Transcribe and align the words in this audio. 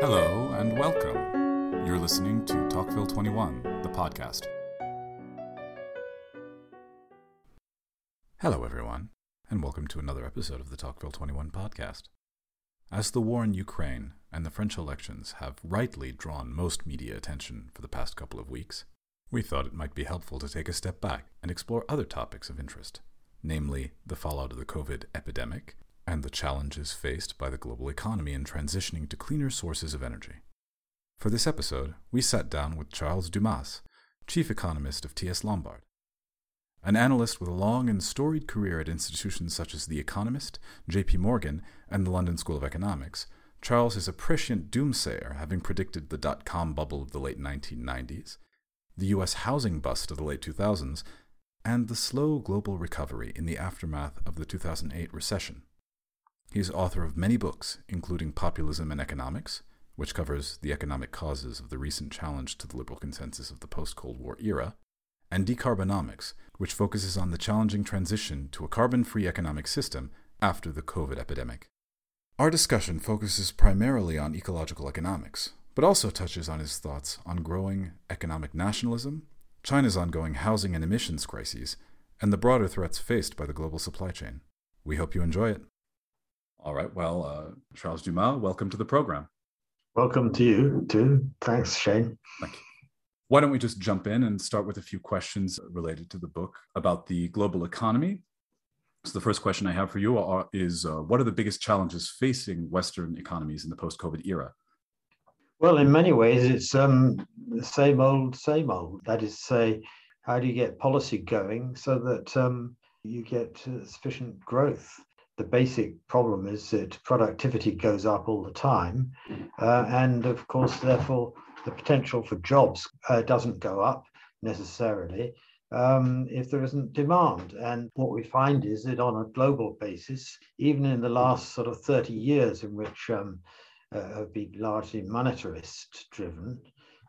Hello 0.00 0.48
and 0.58 0.78
welcome. 0.78 1.84
You're 1.86 1.98
listening 1.98 2.46
to 2.46 2.54
Talkville 2.68 3.06
21, 3.06 3.62
the 3.82 3.90
podcast. 3.90 4.46
Hello, 8.38 8.64
everyone, 8.64 9.10
and 9.50 9.62
welcome 9.62 9.86
to 9.88 9.98
another 9.98 10.24
episode 10.24 10.58
of 10.58 10.70
the 10.70 10.78
Talkville 10.78 11.12
21 11.12 11.50
podcast. 11.50 12.04
As 12.90 13.10
the 13.10 13.20
war 13.20 13.44
in 13.44 13.52
Ukraine 13.52 14.14
and 14.32 14.46
the 14.46 14.50
French 14.50 14.78
elections 14.78 15.34
have 15.38 15.60
rightly 15.62 16.12
drawn 16.12 16.50
most 16.50 16.86
media 16.86 17.14
attention 17.14 17.68
for 17.74 17.82
the 17.82 17.86
past 17.86 18.16
couple 18.16 18.40
of 18.40 18.48
weeks, 18.48 18.86
we 19.30 19.42
thought 19.42 19.66
it 19.66 19.74
might 19.74 19.94
be 19.94 20.04
helpful 20.04 20.38
to 20.38 20.48
take 20.48 20.70
a 20.70 20.72
step 20.72 21.02
back 21.02 21.26
and 21.42 21.50
explore 21.50 21.84
other 21.90 22.04
topics 22.04 22.48
of 22.48 22.58
interest, 22.58 23.02
namely 23.42 23.90
the 24.06 24.16
fallout 24.16 24.50
of 24.50 24.58
the 24.58 24.64
COVID 24.64 25.04
epidemic 25.14 25.76
and 26.10 26.24
the 26.24 26.28
challenges 26.30 26.92
faced 26.92 27.38
by 27.38 27.48
the 27.48 27.56
global 27.56 27.88
economy 27.88 28.32
in 28.32 28.42
transitioning 28.42 29.08
to 29.08 29.16
cleaner 29.16 29.48
sources 29.48 29.94
of 29.94 30.02
energy. 30.02 30.42
For 31.20 31.30
this 31.30 31.46
episode, 31.46 31.94
we 32.10 32.20
sat 32.20 32.50
down 32.50 32.76
with 32.76 32.90
Charles 32.90 33.30
Dumas, 33.30 33.80
chief 34.26 34.50
economist 34.50 35.04
of 35.04 35.14
T.S. 35.14 35.44
Lombard. 35.44 35.82
An 36.82 36.96
analyst 36.96 37.38
with 37.38 37.48
a 37.48 37.52
long 37.52 37.88
and 37.88 38.02
storied 38.02 38.48
career 38.48 38.80
at 38.80 38.88
institutions 38.88 39.54
such 39.54 39.72
as 39.72 39.86
The 39.86 40.00
Economist, 40.00 40.58
J.P. 40.88 41.18
Morgan, 41.18 41.62
and 41.88 42.04
the 42.04 42.10
London 42.10 42.36
School 42.36 42.56
of 42.56 42.64
Economics, 42.64 43.26
Charles 43.62 43.94
is 43.94 44.08
a 44.08 44.12
prescient 44.12 44.72
doomsayer, 44.72 45.36
having 45.36 45.60
predicted 45.60 46.08
the 46.08 46.18
dot 46.18 46.44
com 46.44 46.72
bubble 46.72 47.02
of 47.02 47.12
the 47.12 47.20
late 47.20 47.38
1990s, 47.38 48.38
the 48.96 49.06
U.S. 49.06 49.34
housing 49.44 49.78
bust 49.78 50.10
of 50.10 50.16
the 50.16 50.24
late 50.24 50.40
2000s, 50.40 51.04
and 51.64 51.86
the 51.86 51.94
slow 51.94 52.40
global 52.40 52.78
recovery 52.78 53.32
in 53.36 53.46
the 53.46 53.58
aftermath 53.58 54.18
of 54.26 54.34
the 54.34 54.44
2008 54.44 55.14
recession. 55.14 55.62
He 56.52 56.58
is 56.58 56.70
author 56.70 57.04
of 57.04 57.16
many 57.16 57.36
books, 57.36 57.78
including 57.88 58.32
Populism 58.32 58.90
and 58.90 59.00
Economics, 59.00 59.62
which 59.94 60.14
covers 60.14 60.58
the 60.62 60.72
economic 60.72 61.12
causes 61.12 61.60
of 61.60 61.70
the 61.70 61.78
recent 61.78 62.10
challenge 62.10 62.58
to 62.58 62.66
the 62.66 62.76
liberal 62.76 62.98
consensus 62.98 63.50
of 63.50 63.60
the 63.60 63.68
post 63.68 63.94
Cold 63.94 64.18
War 64.18 64.36
era, 64.40 64.74
and 65.30 65.46
Decarbonomics, 65.46 66.32
which 66.58 66.72
focuses 66.72 67.16
on 67.16 67.30
the 67.30 67.38
challenging 67.38 67.84
transition 67.84 68.48
to 68.52 68.64
a 68.64 68.68
carbon 68.68 69.04
free 69.04 69.28
economic 69.28 69.68
system 69.68 70.10
after 70.42 70.72
the 70.72 70.82
COVID 70.82 71.18
epidemic. 71.18 71.66
Our 72.38 72.50
discussion 72.50 72.98
focuses 72.98 73.52
primarily 73.52 74.18
on 74.18 74.34
ecological 74.34 74.88
economics, 74.88 75.50
but 75.74 75.84
also 75.84 76.10
touches 76.10 76.48
on 76.48 76.58
his 76.58 76.78
thoughts 76.78 77.18
on 77.24 77.42
growing 77.42 77.92
economic 78.08 78.54
nationalism, 78.54 79.22
China's 79.62 79.96
ongoing 79.96 80.34
housing 80.34 80.74
and 80.74 80.82
emissions 80.82 81.26
crises, 81.26 81.76
and 82.20 82.32
the 82.32 82.38
broader 82.38 82.66
threats 82.66 82.98
faced 82.98 83.36
by 83.36 83.46
the 83.46 83.52
global 83.52 83.78
supply 83.78 84.10
chain. 84.10 84.40
We 84.84 84.96
hope 84.96 85.14
you 85.14 85.22
enjoy 85.22 85.50
it. 85.50 85.62
All 86.62 86.74
right. 86.74 86.94
Well, 86.94 87.24
uh, 87.24 87.54
Charles 87.74 88.02
Dumas, 88.02 88.38
welcome 88.38 88.68
to 88.68 88.76
the 88.76 88.84
program. 88.84 89.28
Welcome 89.94 90.30
to 90.34 90.44
you 90.44 90.86
too. 90.90 91.30
Thanks, 91.40 91.74
Shane. 91.74 92.18
Thank 92.40 92.52
you. 92.52 92.60
Why 93.28 93.40
don't 93.40 93.50
we 93.50 93.58
just 93.58 93.80
jump 93.80 94.06
in 94.06 94.24
and 94.24 94.40
start 94.40 94.66
with 94.66 94.76
a 94.76 94.82
few 94.82 94.98
questions 94.98 95.58
related 95.70 96.10
to 96.10 96.18
the 96.18 96.26
book 96.26 96.58
about 96.74 97.06
the 97.06 97.28
global 97.28 97.64
economy? 97.64 98.20
So, 99.04 99.12
the 99.12 99.22
first 99.22 99.40
question 99.40 99.66
I 99.66 99.72
have 99.72 99.90
for 99.90 100.00
you 100.00 100.18
are, 100.18 100.48
is 100.52 100.84
uh, 100.84 100.96
What 100.96 101.18
are 101.20 101.24
the 101.24 101.32
biggest 101.32 101.62
challenges 101.62 102.12
facing 102.18 102.70
Western 102.70 103.16
economies 103.16 103.64
in 103.64 103.70
the 103.70 103.76
post 103.76 103.98
COVID 103.98 104.26
era? 104.26 104.52
Well, 105.60 105.78
in 105.78 105.90
many 105.90 106.12
ways, 106.12 106.44
it's 106.44 106.74
um, 106.74 107.26
the 107.48 107.64
same 107.64 108.00
old, 108.00 108.36
same 108.36 108.70
old. 108.70 109.00
That 109.06 109.22
is 109.22 109.36
to 109.36 109.42
say, 109.42 109.82
how 110.22 110.38
do 110.38 110.46
you 110.46 110.52
get 110.52 110.78
policy 110.78 111.18
going 111.18 111.74
so 111.74 111.98
that 112.00 112.36
um, 112.36 112.76
you 113.02 113.22
get 113.22 113.66
uh, 113.66 113.84
sufficient 113.86 114.38
growth? 114.40 114.90
The 115.40 115.46
basic 115.46 116.06
problem 116.06 116.46
is 116.46 116.70
that 116.70 117.02
productivity 117.02 117.72
goes 117.72 118.04
up 118.04 118.28
all 118.28 118.42
the 118.42 118.52
time. 118.52 119.10
Uh, 119.58 119.86
and 119.88 120.26
of 120.26 120.46
course, 120.48 120.76
therefore, 120.80 121.32
the 121.64 121.70
potential 121.70 122.22
for 122.22 122.36
jobs 122.40 122.86
uh, 123.08 123.22
doesn't 123.22 123.58
go 123.58 123.80
up 123.80 124.04
necessarily 124.42 125.32
um, 125.72 126.26
if 126.30 126.50
there 126.50 126.62
isn't 126.62 126.92
demand. 126.92 127.54
And 127.54 127.90
what 127.94 128.10
we 128.10 128.22
find 128.22 128.66
is 128.66 128.84
that 128.84 129.00
on 129.00 129.16
a 129.16 129.30
global 129.30 129.78
basis, 129.80 130.36
even 130.58 130.84
in 130.84 131.00
the 131.00 131.08
last 131.08 131.54
sort 131.54 131.68
of 131.68 131.80
30 131.80 132.12
years, 132.12 132.62
in 132.62 132.74
which 132.74 133.08
um, 133.08 133.38
uh, 133.94 134.16
have 134.16 134.34
been 134.34 134.52
largely 134.58 135.00
monetarist 135.00 136.10
driven, 136.10 136.60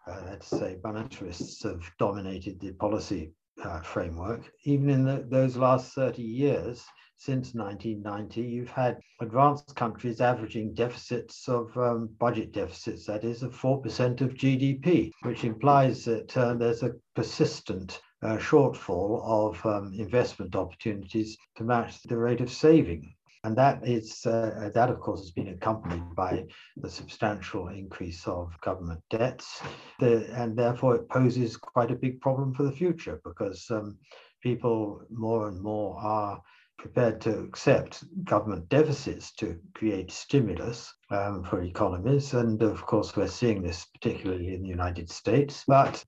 uh, 0.07 0.21
let's 0.27 0.47
say 0.47 0.77
monetarists 0.85 1.63
have 1.63 1.83
dominated 1.99 2.61
the 2.61 2.71
policy 2.71 3.33
uh, 3.61 3.81
framework, 3.81 4.49
even 4.63 4.89
in 4.89 5.03
the, 5.03 5.25
those 5.29 5.57
last 5.57 5.93
30 5.95 6.21
years, 6.21 6.81
since 7.23 7.53
1990, 7.53 8.41
you've 8.41 8.71
had 8.71 8.99
advanced 9.21 9.75
countries 9.75 10.21
averaging 10.21 10.73
deficits 10.73 11.47
of 11.47 11.77
um, 11.77 12.09
budget 12.17 12.51
deficits, 12.51 13.05
that 13.05 13.23
is, 13.23 13.43
of 13.43 13.55
4% 13.55 14.21
of 14.21 14.33
GDP, 14.33 15.11
which 15.21 15.43
implies 15.43 16.03
that 16.05 16.35
uh, 16.35 16.55
there's 16.55 16.81
a 16.81 16.95
persistent 17.15 18.01
uh, 18.23 18.37
shortfall 18.37 19.21
of 19.23 19.63
um, 19.67 19.93
investment 19.99 20.55
opportunities 20.55 21.37
to 21.57 21.63
match 21.63 22.01
the 22.01 22.17
rate 22.17 22.41
of 22.41 22.51
saving. 22.51 23.13
And 23.43 23.55
that 23.55 23.87
is 23.87 24.25
uh, 24.25 24.71
that, 24.73 24.89
of 24.89 24.99
course, 24.99 25.21
has 25.21 25.31
been 25.31 25.49
accompanied 25.49 26.15
by 26.15 26.45
the 26.77 26.89
substantial 26.89 27.67
increase 27.67 28.27
of 28.27 28.59
government 28.61 29.01
debts, 29.11 29.61
the, 29.99 30.27
and 30.33 30.57
therefore 30.57 30.95
it 30.95 31.09
poses 31.09 31.55
quite 31.55 31.91
a 31.91 31.95
big 31.95 32.19
problem 32.19 32.55
for 32.55 32.63
the 32.63 32.71
future 32.71 33.21
because 33.23 33.69
um, 33.69 33.99
people 34.41 35.03
more 35.11 35.47
and 35.49 35.61
more 35.61 35.99
are 35.99 36.41
prepared 36.81 37.21
to 37.21 37.39
accept 37.39 38.03
government 38.25 38.67
deficits 38.69 39.31
to 39.33 39.59
create 39.75 40.11
stimulus 40.11 40.91
um, 41.11 41.43
for 41.43 41.61
economies. 41.61 42.33
And 42.33 42.61
of 42.63 42.83
course, 42.85 43.15
we're 43.15 43.27
seeing 43.27 43.61
this 43.61 43.85
particularly 43.93 44.55
in 44.55 44.63
the 44.63 44.67
United 44.67 45.09
States. 45.09 45.63
But, 45.67 46.03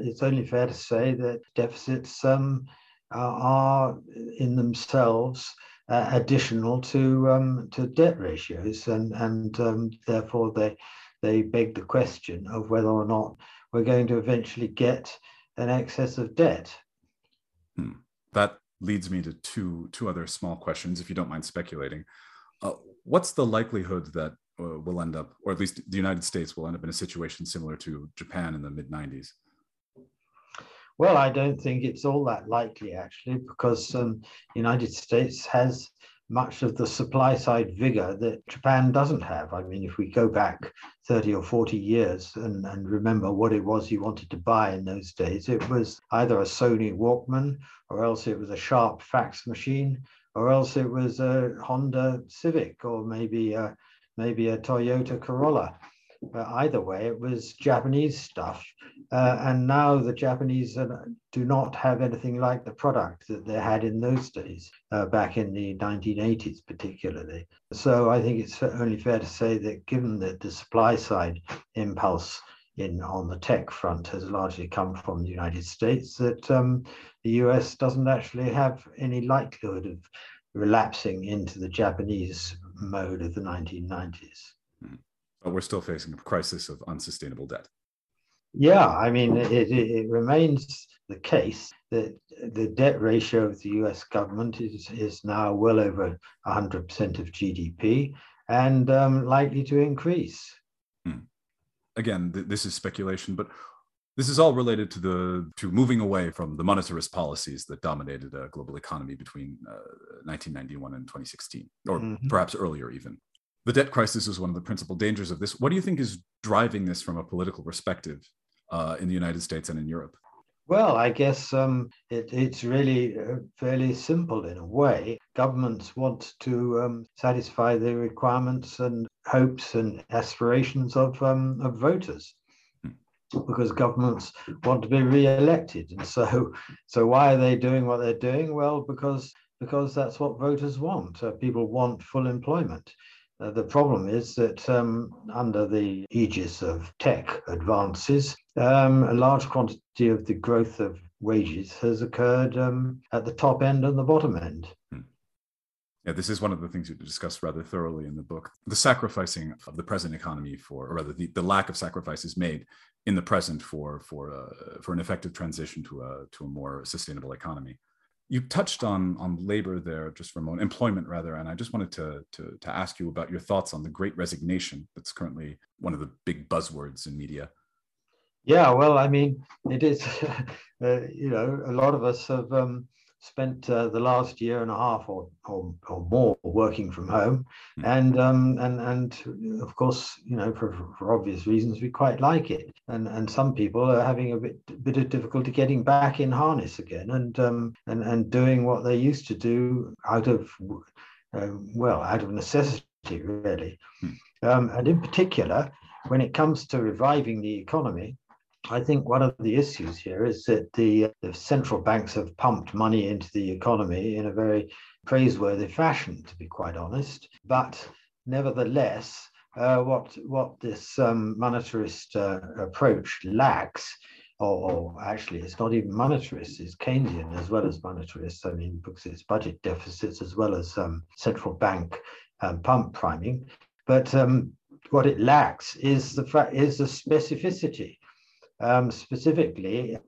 it's 0.00 0.22
only 0.22 0.46
fair 0.46 0.66
to 0.66 0.74
say 0.74 1.14
that 1.14 1.40
deficits 1.54 2.24
um, 2.24 2.66
are 3.10 3.98
in 4.38 4.54
themselves 4.54 5.54
uh, 5.88 6.10
additional 6.12 6.82
to 6.82 7.30
um, 7.30 7.68
to 7.72 7.86
debt 7.86 8.20
ratios, 8.20 8.88
and 8.88 9.14
and 9.14 9.58
um, 9.58 9.90
therefore 10.06 10.52
they 10.54 10.76
they 11.22 11.40
beg 11.40 11.74
the 11.74 11.80
question 11.80 12.46
of 12.52 12.68
whether 12.68 12.88
or 12.88 13.06
not 13.06 13.36
we're 13.72 13.84
going 13.84 14.06
to 14.08 14.18
eventually 14.18 14.68
get 14.68 15.18
an 15.56 15.70
excess 15.70 16.18
of 16.18 16.34
debt. 16.34 16.74
Hmm. 17.76 17.92
That 18.34 18.58
leads 18.80 19.10
me 19.10 19.22
to 19.22 19.32
two 19.32 19.88
two 19.92 20.08
other 20.08 20.26
small 20.26 20.56
questions, 20.56 21.00
if 21.00 21.08
you 21.08 21.14
don't 21.14 21.28
mind 21.28 21.44
speculating. 21.44 22.04
Uh, 22.62 22.72
what's 23.04 23.32
the 23.32 23.44
likelihood 23.44 24.12
that 24.14 24.32
uh, 24.60 24.78
we'll 24.80 25.00
end 25.00 25.16
up, 25.16 25.34
or 25.44 25.52
at 25.52 25.60
least 25.60 25.80
the 25.88 25.96
United 25.96 26.24
States 26.24 26.56
will 26.56 26.66
end 26.66 26.76
up 26.76 26.84
in 26.84 26.90
a 26.90 26.92
situation 26.92 27.46
similar 27.46 27.76
to 27.76 28.08
Japan 28.16 28.54
in 28.54 28.62
the 28.62 28.70
mid 28.70 28.90
'90s? 28.90 29.28
Well, 30.98 31.16
I 31.16 31.30
don't 31.30 31.60
think 31.60 31.84
it's 31.84 32.04
all 32.04 32.24
that 32.24 32.48
likely 32.48 32.94
actually, 32.94 33.38
because 33.38 33.94
um, 33.94 34.22
United 34.56 34.92
States 34.92 35.46
has 35.46 35.88
much 36.30 36.62
of 36.62 36.76
the 36.76 36.86
supply 36.86 37.34
side 37.34 37.74
vigor 37.76 38.14
that 38.20 38.46
Japan 38.48 38.92
doesn't 38.92 39.22
have. 39.22 39.54
I 39.54 39.62
mean, 39.62 39.82
if 39.82 39.96
we 39.96 40.10
go 40.10 40.28
back 40.28 40.72
30 41.06 41.34
or 41.34 41.42
40 41.42 41.76
years 41.78 42.32
and, 42.36 42.66
and 42.66 42.88
remember 42.88 43.32
what 43.32 43.52
it 43.52 43.64
was 43.64 43.90
you 43.90 44.02
wanted 44.02 44.28
to 44.30 44.36
buy 44.36 44.74
in 44.74 44.84
those 44.84 45.12
days, 45.12 45.48
it 45.48 45.66
was 45.70 46.00
either 46.12 46.38
a 46.40 46.44
Sony 46.44 46.94
Walkman 46.94 47.58
or 47.88 48.04
else 48.04 48.26
it 48.26 48.38
was 48.38 48.50
a 48.50 48.56
Sharp 48.56 49.00
fax 49.00 49.46
machine 49.46 50.02
or 50.34 50.50
else 50.50 50.76
it 50.76 50.88
was 50.88 51.18
a 51.18 51.54
Honda 51.62 52.22
Civic 52.28 52.84
or 52.84 53.04
maybe 53.04 53.54
a, 53.54 53.74
maybe 54.18 54.48
a 54.48 54.58
Toyota 54.58 55.18
Corolla. 55.18 55.78
But 56.20 56.48
either 56.48 56.80
way, 56.80 57.06
it 57.06 57.20
was 57.20 57.52
Japanese 57.52 58.20
stuff. 58.20 58.66
Uh, 59.12 59.36
and 59.40 59.66
now 59.66 59.96
the 59.96 60.12
Japanese 60.12 60.76
do 61.32 61.44
not 61.44 61.76
have 61.76 62.02
anything 62.02 62.40
like 62.40 62.64
the 62.64 62.72
product 62.72 63.28
that 63.28 63.46
they 63.46 63.58
had 63.58 63.84
in 63.84 64.00
those 64.00 64.30
days, 64.30 64.70
uh, 64.90 65.06
back 65.06 65.36
in 65.36 65.52
the 65.52 65.76
1980s, 65.76 66.58
particularly. 66.66 67.46
So 67.72 68.10
I 68.10 68.20
think 68.20 68.40
it's 68.40 68.62
only 68.62 68.98
fair 68.98 69.20
to 69.20 69.26
say 69.26 69.58
that 69.58 69.86
given 69.86 70.18
that 70.18 70.40
the 70.40 70.50
supply 70.50 70.96
side 70.96 71.40
impulse 71.76 72.42
in 72.76 73.00
on 73.00 73.28
the 73.28 73.38
tech 73.38 73.70
front 73.70 74.08
has 74.08 74.30
largely 74.30 74.68
come 74.68 74.94
from 74.94 75.22
the 75.22 75.30
United 75.30 75.64
States, 75.64 76.16
that 76.16 76.50
um, 76.50 76.84
the 77.22 77.30
US 77.44 77.76
doesn't 77.76 78.08
actually 78.08 78.50
have 78.50 78.86
any 78.98 79.20
likelihood 79.20 79.86
of 79.86 79.98
relapsing 80.54 81.24
into 81.24 81.58
the 81.58 81.68
Japanese 81.68 82.56
mode 82.74 83.22
of 83.22 83.34
the 83.34 83.40
1990s. 83.40 84.54
But 85.42 85.52
we're 85.52 85.60
still 85.60 85.80
facing 85.80 86.14
a 86.14 86.16
crisis 86.16 86.68
of 86.68 86.82
unsustainable 86.88 87.46
debt. 87.46 87.68
Yeah, 88.54 88.88
I 88.88 89.10
mean, 89.10 89.36
it, 89.36 89.52
it, 89.52 89.70
it, 89.70 90.08
remains 90.08 90.86
the 91.08 91.16
case 91.16 91.70
that 91.90 92.18
the 92.52 92.68
debt 92.68 93.00
ratio 93.00 93.44
of 93.44 93.60
the 93.60 93.68
US 93.80 94.04
government 94.04 94.60
is, 94.60 94.90
is 94.90 95.24
now 95.24 95.52
well 95.52 95.78
over 95.78 96.18
100% 96.46 97.18
of 97.18 97.30
GDP 97.30 98.14
and 98.48 98.90
um, 98.90 99.26
likely 99.26 99.62
to 99.64 99.78
increase. 99.78 100.50
Hmm. 101.04 101.20
Again, 101.96 102.32
th- 102.32 102.46
this 102.46 102.64
is 102.64 102.74
speculation, 102.74 103.34
but 103.34 103.48
this 104.16 104.28
is 104.28 104.38
all 104.40 104.52
related 104.52 104.90
to 104.92 105.00
the 105.00 105.50
to 105.56 105.70
moving 105.70 106.00
away 106.00 106.30
from 106.30 106.56
the 106.56 106.64
monetarist 106.64 107.12
policies 107.12 107.64
that 107.66 107.80
dominated 107.82 108.34
a 108.34 108.48
global 108.48 108.76
economy 108.76 109.14
between 109.14 109.56
uh, 109.68 109.78
1991 110.24 110.94
and 110.94 111.06
2016, 111.06 111.70
or 111.88 112.00
mm-hmm. 112.00 112.26
perhaps 112.28 112.54
earlier 112.54 112.90
even. 112.90 113.18
The 113.68 113.74
debt 113.74 113.90
crisis 113.90 114.26
is 114.28 114.40
one 114.40 114.48
of 114.48 114.54
the 114.54 114.62
principal 114.62 114.96
dangers 114.96 115.30
of 115.30 115.40
this. 115.40 115.60
What 115.60 115.68
do 115.68 115.76
you 115.76 115.82
think 115.82 116.00
is 116.00 116.22
driving 116.42 116.86
this 116.86 117.02
from 117.02 117.18
a 117.18 117.22
political 117.22 117.62
perspective 117.62 118.26
uh, 118.72 118.96
in 118.98 119.08
the 119.08 119.12
United 119.12 119.42
States 119.42 119.68
and 119.68 119.78
in 119.78 119.86
Europe? 119.86 120.16
Well, 120.68 120.96
I 120.96 121.10
guess 121.10 121.52
um, 121.52 121.90
it, 122.08 122.32
it's 122.32 122.64
really 122.64 123.18
uh, 123.18 123.40
fairly 123.58 123.92
simple 123.92 124.46
in 124.46 124.56
a 124.56 124.64
way. 124.64 125.18
Governments 125.36 125.94
want 125.94 126.32
to 126.40 126.80
um, 126.80 127.04
satisfy 127.18 127.76
the 127.76 127.94
requirements 127.94 128.80
and 128.80 129.06
hopes 129.26 129.74
and 129.74 130.02
aspirations 130.12 130.96
of, 130.96 131.22
um, 131.22 131.60
of 131.62 131.76
voters 131.76 132.34
because 133.30 133.70
governments 133.72 134.32
want 134.64 134.80
to 134.80 134.88
be 134.88 135.02
re-elected 135.02 135.90
and 135.90 136.06
so 136.06 136.54
so 136.86 137.06
why 137.06 137.34
are 137.34 137.36
they 137.36 137.54
doing 137.54 137.84
what 137.84 137.98
they're 137.98 138.14
doing 138.14 138.54
well 138.54 138.80
because 138.80 139.34
because 139.60 139.94
that's 139.94 140.18
what 140.18 140.38
voters 140.38 140.78
want 140.78 141.22
uh, 141.22 141.32
people 141.32 141.66
want 141.66 142.02
full 142.02 142.26
employment 142.26 142.90
uh, 143.40 143.50
the 143.50 143.62
problem 143.62 144.08
is 144.08 144.34
that 144.34 144.68
um, 144.68 145.14
under 145.32 145.66
the 145.66 146.04
aegis 146.10 146.62
of 146.62 146.92
tech 146.98 147.40
advances, 147.48 148.36
um, 148.56 149.04
a 149.04 149.14
large 149.14 149.48
quantity 149.48 150.08
of 150.08 150.26
the 150.26 150.34
growth 150.34 150.80
of 150.80 150.98
wages 151.20 151.72
has 151.78 152.02
occurred 152.02 152.56
um, 152.56 153.00
at 153.12 153.24
the 153.24 153.32
top 153.32 153.62
end 153.62 153.84
and 153.84 153.96
the 153.96 154.02
bottom 154.02 154.36
end. 154.36 154.66
Hmm. 154.92 155.00
Yeah, 156.04 156.12
this 156.12 156.28
is 156.28 156.40
one 156.40 156.52
of 156.52 156.60
the 156.60 156.68
things 156.68 156.88
you 156.88 156.96
discussed 156.96 157.42
rather 157.42 157.62
thoroughly 157.62 158.06
in 158.06 158.16
the 158.16 158.22
book. 158.22 158.50
The 158.66 158.76
sacrificing 158.76 159.54
of 159.66 159.76
the 159.76 159.82
present 159.82 160.14
economy 160.14 160.56
for, 160.56 160.88
or 160.88 160.94
rather, 160.94 161.12
the, 161.12 161.28
the 161.28 161.42
lack 161.42 161.68
of 161.68 161.76
sacrifices 161.76 162.36
made 162.36 162.66
in 163.06 163.14
the 163.14 163.22
present 163.22 163.62
for 163.62 164.00
for 164.00 164.34
uh, 164.34 164.80
for 164.82 164.92
an 164.92 165.00
effective 165.00 165.32
transition 165.32 165.82
to 165.84 166.02
a 166.02 166.26
to 166.32 166.44
a 166.44 166.48
more 166.48 166.84
sustainable 166.84 167.32
economy 167.32 167.78
you 168.28 168.40
touched 168.40 168.84
on 168.84 169.16
on 169.18 169.36
labor 169.40 169.80
there 169.80 170.10
just 170.10 170.32
for 170.32 170.40
a 170.40 170.42
moment 170.42 170.62
employment 170.62 171.08
rather 171.08 171.36
and 171.36 171.48
i 171.48 171.54
just 171.54 171.72
wanted 171.72 171.90
to, 171.90 172.24
to 172.32 172.58
to 172.60 172.74
ask 172.74 172.98
you 172.98 173.08
about 173.08 173.30
your 173.30 173.40
thoughts 173.40 173.72
on 173.72 173.82
the 173.82 173.88
great 173.88 174.16
resignation. 174.16 174.86
That's 174.94 175.12
currently 175.12 175.58
one 175.78 175.94
of 175.94 176.00
the 176.00 176.10
big 176.24 176.48
buzzwords 176.48 177.06
in 177.06 177.16
media. 177.16 177.50
Yeah 178.44 178.70
well 178.70 178.96
i 178.98 179.08
mean 179.08 179.42
it 179.70 179.82
is 179.82 180.02
uh, 180.84 181.00
you 181.12 181.30
know 181.30 181.62
a 181.66 181.72
lot 181.72 181.94
of 181.94 182.04
us 182.04 182.26
have 182.28 182.52
um, 182.52 182.86
spent 183.20 183.68
uh, 183.68 183.88
the 183.88 184.00
last 184.00 184.40
year 184.40 184.62
and 184.62 184.70
a 184.70 184.76
half 184.76 185.08
or, 185.08 185.28
or, 185.44 185.74
or 185.88 186.06
more 186.08 186.36
working 186.42 186.90
from 186.90 187.08
home 187.08 187.44
mm. 187.78 187.84
and 187.84 188.18
um, 188.18 188.58
and 188.58 188.80
and 188.80 189.60
of 189.60 189.74
course 189.74 190.20
you 190.24 190.36
know 190.36 190.52
for, 190.54 190.72
for 190.98 191.14
obvious 191.14 191.46
reasons 191.46 191.82
we 191.82 191.90
quite 191.90 192.20
like 192.20 192.50
it 192.50 192.72
and 192.88 193.08
and 193.08 193.28
some 193.28 193.54
people 193.54 193.82
are 193.82 194.04
having 194.04 194.32
a 194.32 194.36
bit 194.36 194.84
bit 194.84 194.96
of 194.96 195.08
difficulty 195.08 195.50
getting 195.50 195.82
back 195.82 196.20
in 196.20 196.30
harness 196.30 196.78
again 196.78 197.10
and 197.10 197.38
um, 197.40 197.74
and 197.86 198.02
and 198.04 198.30
doing 198.30 198.64
what 198.64 198.84
they 198.84 198.96
used 198.96 199.26
to 199.26 199.34
do 199.34 199.94
out 200.08 200.28
of 200.28 200.48
uh, 201.34 201.48
well 201.74 202.02
out 202.02 202.22
of 202.22 202.30
necessity 202.30 202.84
really 203.22 203.78
mm. 204.02 204.14
um, 204.42 204.70
and 204.70 204.86
in 204.86 205.00
particular 205.00 205.70
when 206.06 206.20
it 206.20 206.32
comes 206.32 206.66
to 206.66 206.80
reviving 206.80 207.40
the 207.40 207.54
economy 207.54 208.16
I 208.70 208.80
think 208.80 209.08
one 209.08 209.22
of 209.22 209.34
the 209.38 209.56
issues 209.56 209.96
here 209.96 210.26
is 210.26 210.44
that 210.44 210.72
the, 210.74 211.10
the, 211.22 211.32
central 211.32 211.80
banks 211.80 212.14
have 212.14 212.36
pumped 212.36 212.74
money 212.74 213.08
into 213.08 213.30
the 213.32 213.50
economy 213.50 214.16
in 214.16 214.26
a 214.26 214.32
very 214.32 214.70
praiseworthy 215.06 215.68
fashion, 215.68 216.22
to 216.24 216.36
be 216.36 216.46
quite 216.46 216.76
honest. 216.76 217.28
But 217.46 217.88
nevertheless, 218.26 219.28
uh, 219.56 219.78
what 219.78 220.16
what 220.26 220.60
this 220.60 220.98
um, 220.98 221.36
monetarist 221.38 222.14
uh, 222.14 222.62
approach 222.62 223.20
lacks, 223.24 223.96
or, 224.38 224.70
or, 224.70 225.02
actually 225.02 225.40
it's 225.40 225.58
not 225.58 225.72
even 225.72 225.90
monetarist, 225.90 226.60
it's 226.60 226.76
Keynesian 226.76 227.38
as 227.38 227.48
well 227.48 227.66
as 227.66 227.80
monetarist. 227.80 228.44
I 228.44 228.52
mean, 228.52 228.80
because 228.84 229.06
it's 229.06 229.22
budget 229.22 229.62
deficits 229.62 230.20
as 230.20 230.36
well 230.36 230.54
as 230.54 230.76
um, 230.76 231.04
central 231.16 231.54
bank 231.54 231.98
um, 232.40 232.60
pump 232.60 232.92
priming. 232.92 233.48
But 233.86 234.14
um, 234.14 234.52
what 234.90 235.06
it 235.06 235.20
lacks 235.20 235.76
is 235.76 236.14
the 236.14 236.26
fact 236.26 236.54
is 236.54 236.78
the 236.78 236.84
specificity 236.84 237.97
um, 238.60 238.90
specifically, 238.90 239.98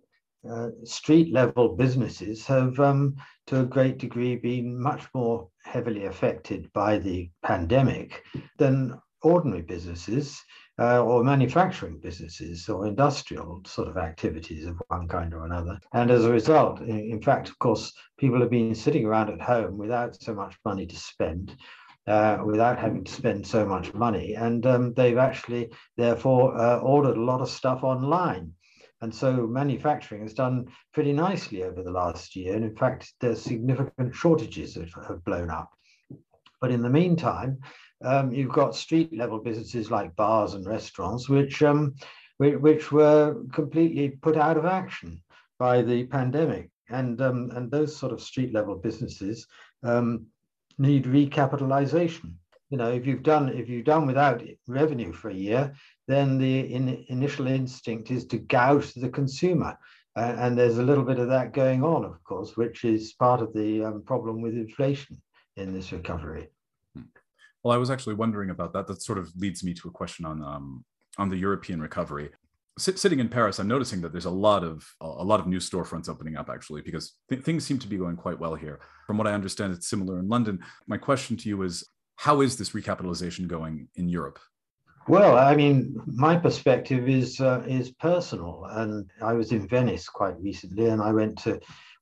uh, 0.50 0.68
street 0.84 1.32
level 1.32 1.76
businesses 1.76 2.46
have, 2.46 2.78
um, 2.80 3.14
to 3.46 3.60
a 3.60 3.66
great 3.66 3.98
degree, 3.98 4.36
been 4.36 4.80
much 4.80 5.06
more 5.14 5.48
heavily 5.64 6.06
affected 6.06 6.72
by 6.72 6.98
the 6.98 7.30
pandemic 7.42 8.22
than 8.58 8.98
ordinary 9.22 9.62
businesses 9.62 10.42
uh, 10.80 11.02
or 11.02 11.22
manufacturing 11.22 11.98
businesses 11.98 12.68
or 12.68 12.86
industrial 12.86 13.60
sort 13.66 13.88
of 13.88 13.98
activities 13.98 14.64
of 14.64 14.80
one 14.88 15.06
kind 15.08 15.34
or 15.34 15.44
another. 15.44 15.78
And 15.92 16.10
as 16.10 16.24
a 16.24 16.32
result, 16.32 16.80
in 16.80 17.20
fact, 17.20 17.50
of 17.50 17.58
course, 17.58 17.92
people 18.18 18.40
have 18.40 18.50
been 18.50 18.74
sitting 18.74 19.04
around 19.04 19.28
at 19.28 19.42
home 19.42 19.76
without 19.76 20.20
so 20.20 20.34
much 20.34 20.56
money 20.64 20.86
to 20.86 20.96
spend. 20.96 21.54
Uh, 22.06 22.42
without 22.44 22.78
having 22.78 23.04
to 23.04 23.12
spend 23.12 23.46
so 23.46 23.64
much 23.64 23.92
money. 23.94 24.34
And 24.34 24.64
um, 24.66 24.94
they've 24.94 25.18
actually, 25.18 25.70
therefore, 25.96 26.58
uh, 26.58 26.78
ordered 26.78 27.16
a 27.16 27.22
lot 27.22 27.42
of 27.42 27.48
stuff 27.48 27.84
online. 27.84 28.52
And 29.02 29.14
so 29.14 29.46
manufacturing 29.46 30.22
has 30.22 30.34
done 30.34 30.66
pretty 30.92 31.12
nicely 31.12 31.62
over 31.62 31.82
the 31.82 31.90
last 31.92 32.34
year. 32.34 32.56
And 32.56 32.64
in 32.64 32.74
fact, 32.74 33.12
there's 33.20 33.40
significant 33.40 34.14
shortages 34.14 34.74
that 34.74 34.88
have 35.08 35.24
blown 35.24 35.50
up. 35.50 35.70
But 36.60 36.72
in 36.72 36.82
the 36.82 36.90
meantime, 36.90 37.58
um, 38.02 38.32
you've 38.32 38.52
got 38.52 38.74
street 38.74 39.16
level 39.16 39.38
businesses 39.38 39.90
like 39.90 40.16
bars 40.16 40.54
and 40.54 40.66
restaurants, 40.66 41.28
which, 41.28 41.62
um, 41.62 41.94
which, 42.38 42.56
which, 42.56 42.90
were 42.90 43.36
completely 43.52 44.10
put 44.10 44.36
out 44.36 44.56
of 44.56 44.64
action 44.64 45.22
by 45.58 45.82
the 45.82 46.06
pandemic. 46.06 46.70
And, 46.88 47.20
um, 47.20 47.50
and 47.54 47.70
those 47.70 47.94
sort 47.94 48.12
of 48.12 48.20
street 48.20 48.52
level 48.52 48.74
businesses 48.74 49.46
um, 49.82 50.26
need 50.80 51.04
recapitalization. 51.04 52.32
You 52.70 52.78
know, 52.78 52.90
if 52.90 53.06
you've 53.06 53.22
done 53.22 53.48
if 53.50 53.68
you've 53.68 53.84
done 53.84 54.06
without 54.06 54.42
revenue 54.66 55.12
for 55.12 55.28
a 55.28 55.34
year, 55.34 55.74
then 56.08 56.38
the 56.38 56.60
in, 56.60 57.04
initial 57.08 57.46
instinct 57.46 58.10
is 58.10 58.24
to 58.26 58.38
gouge 58.38 58.94
the 58.94 59.08
consumer, 59.08 59.76
uh, 60.16 60.34
and 60.38 60.56
there's 60.56 60.78
a 60.78 60.82
little 60.82 61.04
bit 61.04 61.18
of 61.18 61.28
that 61.28 61.52
going 61.52 61.84
on, 61.84 62.04
of 62.04 62.22
course, 62.24 62.56
which 62.56 62.84
is 62.84 63.12
part 63.12 63.40
of 63.42 63.52
the 63.52 63.84
um, 63.84 64.02
problem 64.02 64.40
with 64.40 64.54
inflation 64.54 65.20
in 65.56 65.74
this 65.74 65.92
recovery. 65.92 66.48
Hmm. 66.94 67.02
Well, 67.62 67.74
I 67.74 67.78
was 67.78 67.90
actually 67.90 68.14
wondering 68.14 68.50
about 68.50 68.72
that. 68.72 68.86
That 68.86 69.02
sort 69.02 69.18
of 69.18 69.30
leads 69.36 69.62
me 69.62 69.74
to 69.74 69.88
a 69.88 69.92
question 69.92 70.24
on 70.24 70.42
um, 70.42 70.84
on 71.18 71.28
the 71.28 71.36
European 71.36 71.80
recovery 71.80 72.30
sitting 72.80 73.20
in 73.20 73.28
Paris, 73.28 73.58
I'm 73.58 73.68
noticing 73.68 74.00
that 74.00 74.12
there's 74.12 74.24
a 74.24 74.30
lot 74.30 74.64
of 74.64 74.86
a 75.00 75.24
lot 75.24 75.40
of 75.40 75.46
new 75.46 75.58
storefronts 75.58 76.08
opening 76.08 76.36
up 76.36 76.48
actually 76.48 76.82
because 76.82 77.14
th- 77.28 77.42
things 77.42 77.64
seem 77.64 77.78
to 77.78 77.88
be 77.88 77.96
going 77.96 78.16
quite 78.16 78.38
well 78.38 78.54
here. 78.54 78.80
From 79.06 79.18
what 79.18 79.26
I 79.26 79.32
understand, 79.32 79.72
it's 79.72 79.88
similar 79.88 80.18
in 80.18 80.28
London. 80.28 80.60
My 80.86 80.96
question 80.96 81.36
to 81.38 81.48
you 81.48 81.62
is, 81.62 81.86
how 82.16 82.40
is 82.40 82.56
this 82.56 82.70
recapitalization 82.70 83.46
going 83.46 83.88
in 83.96 84.08
Europe? 84.08 84.38
Well, 85.08 85.36
I 85.38 85.56
mean, 85.56 86.00
my 86.06 86.36
perspective 86.36 87.08
is 87.08 87.40
uh, 87.40 87.62
is 87.66 87.90
personal, 87.92 88.66
and 88.70 89.10
I 89.22 89.32
was 89.32 89.52
in 89.52 89.66
Venice 89.66 90.08
quite 90.08 90.40
recently, 90.40 90.86
and 90.86 91.02
I 91.02 91.12
went 91.12 91.38
to 91.44 91.58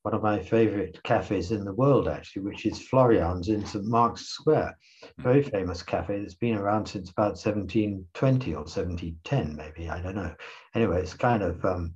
one 0.09 0.15
of 0.15 0.23
my 0.23 0.39
favorite 0.39 0.99
cafes 1.03 1.53
in 1.53 1.67
the 1.67 1.75
world, 1.75 2.09
actually, 2.09 2.41
which 2.41 2.65
is 2.65 2.89
Florian's 2.89 3.51
in 3.51 3.63
St. 3.67 3.85
Mark's 3.85 4.29
Square. 4.29 4.75
Hmm. 5.19 5.23
Very 5.23 5.43
famous 5.43 5.83
cafe 5.83 6.21
that's 6.21 6.33
been 6.33 6.55
around 6.55 6.87
since 6.87 7.11
about 7.11 7.37
1720 7.37 8.55
or 8.55 8.61
1710, 8.61 9.55
maybe. 9.55 9.91
I 9.91 10.01
don't 10.01 10.17
know. 10.17 10.35
Anyway, 10.75 11.03
it's 11.03 11.13
kind 11.13 11.43
of 11.43 11.63
um, 11.63 11.93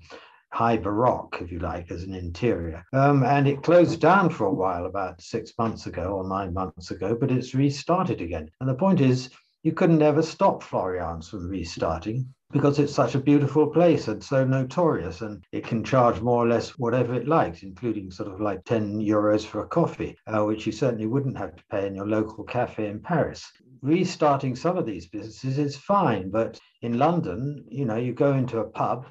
high 0.52 0.76
baroque, 0.76 1.38
if 1.40 1.50
you 1.50 1.60
like, 1.60 1.90
as 1.90 2.02
an 2.02 2.12
interior. 2.12 2.84
Um, 2.92 3.24
and 3.24 3.48
it 3.48 3.62
closed 3.62 4.02
down 4.02 4.28
for 4.28 4.44
a 4.44 4.52
while 4.52 4.84
about 4.84 5.22
six 5.22 5.54
months 5.58 5.86
ago 5.86 6.18
or 6.18 6.28
nine 6.28 6.52
months 6.52 6.90
ago, 6.90 7.16
but 7.18 7.30
it's 7.30 7.54
restarted 7.54 8.20
again. 8.20 8.50
And 8.60 8.68
the 8.68 8.74
point 8.74 9.00
is, 9.00 9.30
you 9.62 9.72
couldn't 9.72 10.02
ever 10.02 10.20
stop 10.20 10.62
Florian's 10.62 11.30
from 11.30 11.48
restarting 11.48 12.34
because 12.52 12.78
it's 12.78 12.94
such 12.94 13.14
a 13.14 13.20
beautiful 13.20 13.66
place 13.66 14.08
and 14.08 14.22
so 14.22 14.44
notorious 14.44 15.22
and 15.22 15.44
it 15.52 15.64
can 15.64 15.82
charge 15.82 16.20
more 16.20 16.44
or 16.44 16.48
less 16.48 16.78
whatever 16.78 17.14
it 17.14 17.26
likes 17.26 17.62
including 17.62 18.10
sort 18.10 18.30
of 18.30 18.40
like 18.40 18.64
10 18.64 19.00
euros 19.00 19.44
for 19.44 19.62
a 19.62 19.68
coffee 19.68 20.16
uh, 20.26 20.44
which 20.44 20.66
you 20.66 20.72
certainly 20.72 21.06
wouldn't 21.06 21.38
have 21.38 21.56
to 21.56 21.64
pay 21.70 21.86
in 21.86 21.94
your 21.94 22.06
local 22.06 22.44
cafe 22.44 22.88
in 22.88 23.00
paris. 23.00 23.50
Restarting 23.80 24.54
some 24.54 24.76
of 24.76 24.86
these 24.86 25.08
businesses 25.08 25.58
is 25.58 25.76
fine 25.76 26.30
but 26.30 26.60
in 26.82 26.98
london 26.98 27.64
you 27.68 27.84
know 27.84 27.96
you 27.96 28.12
go 28.12 28.34
into 28.34 28.58
a 28.58 28.70
pub 28.70 29.06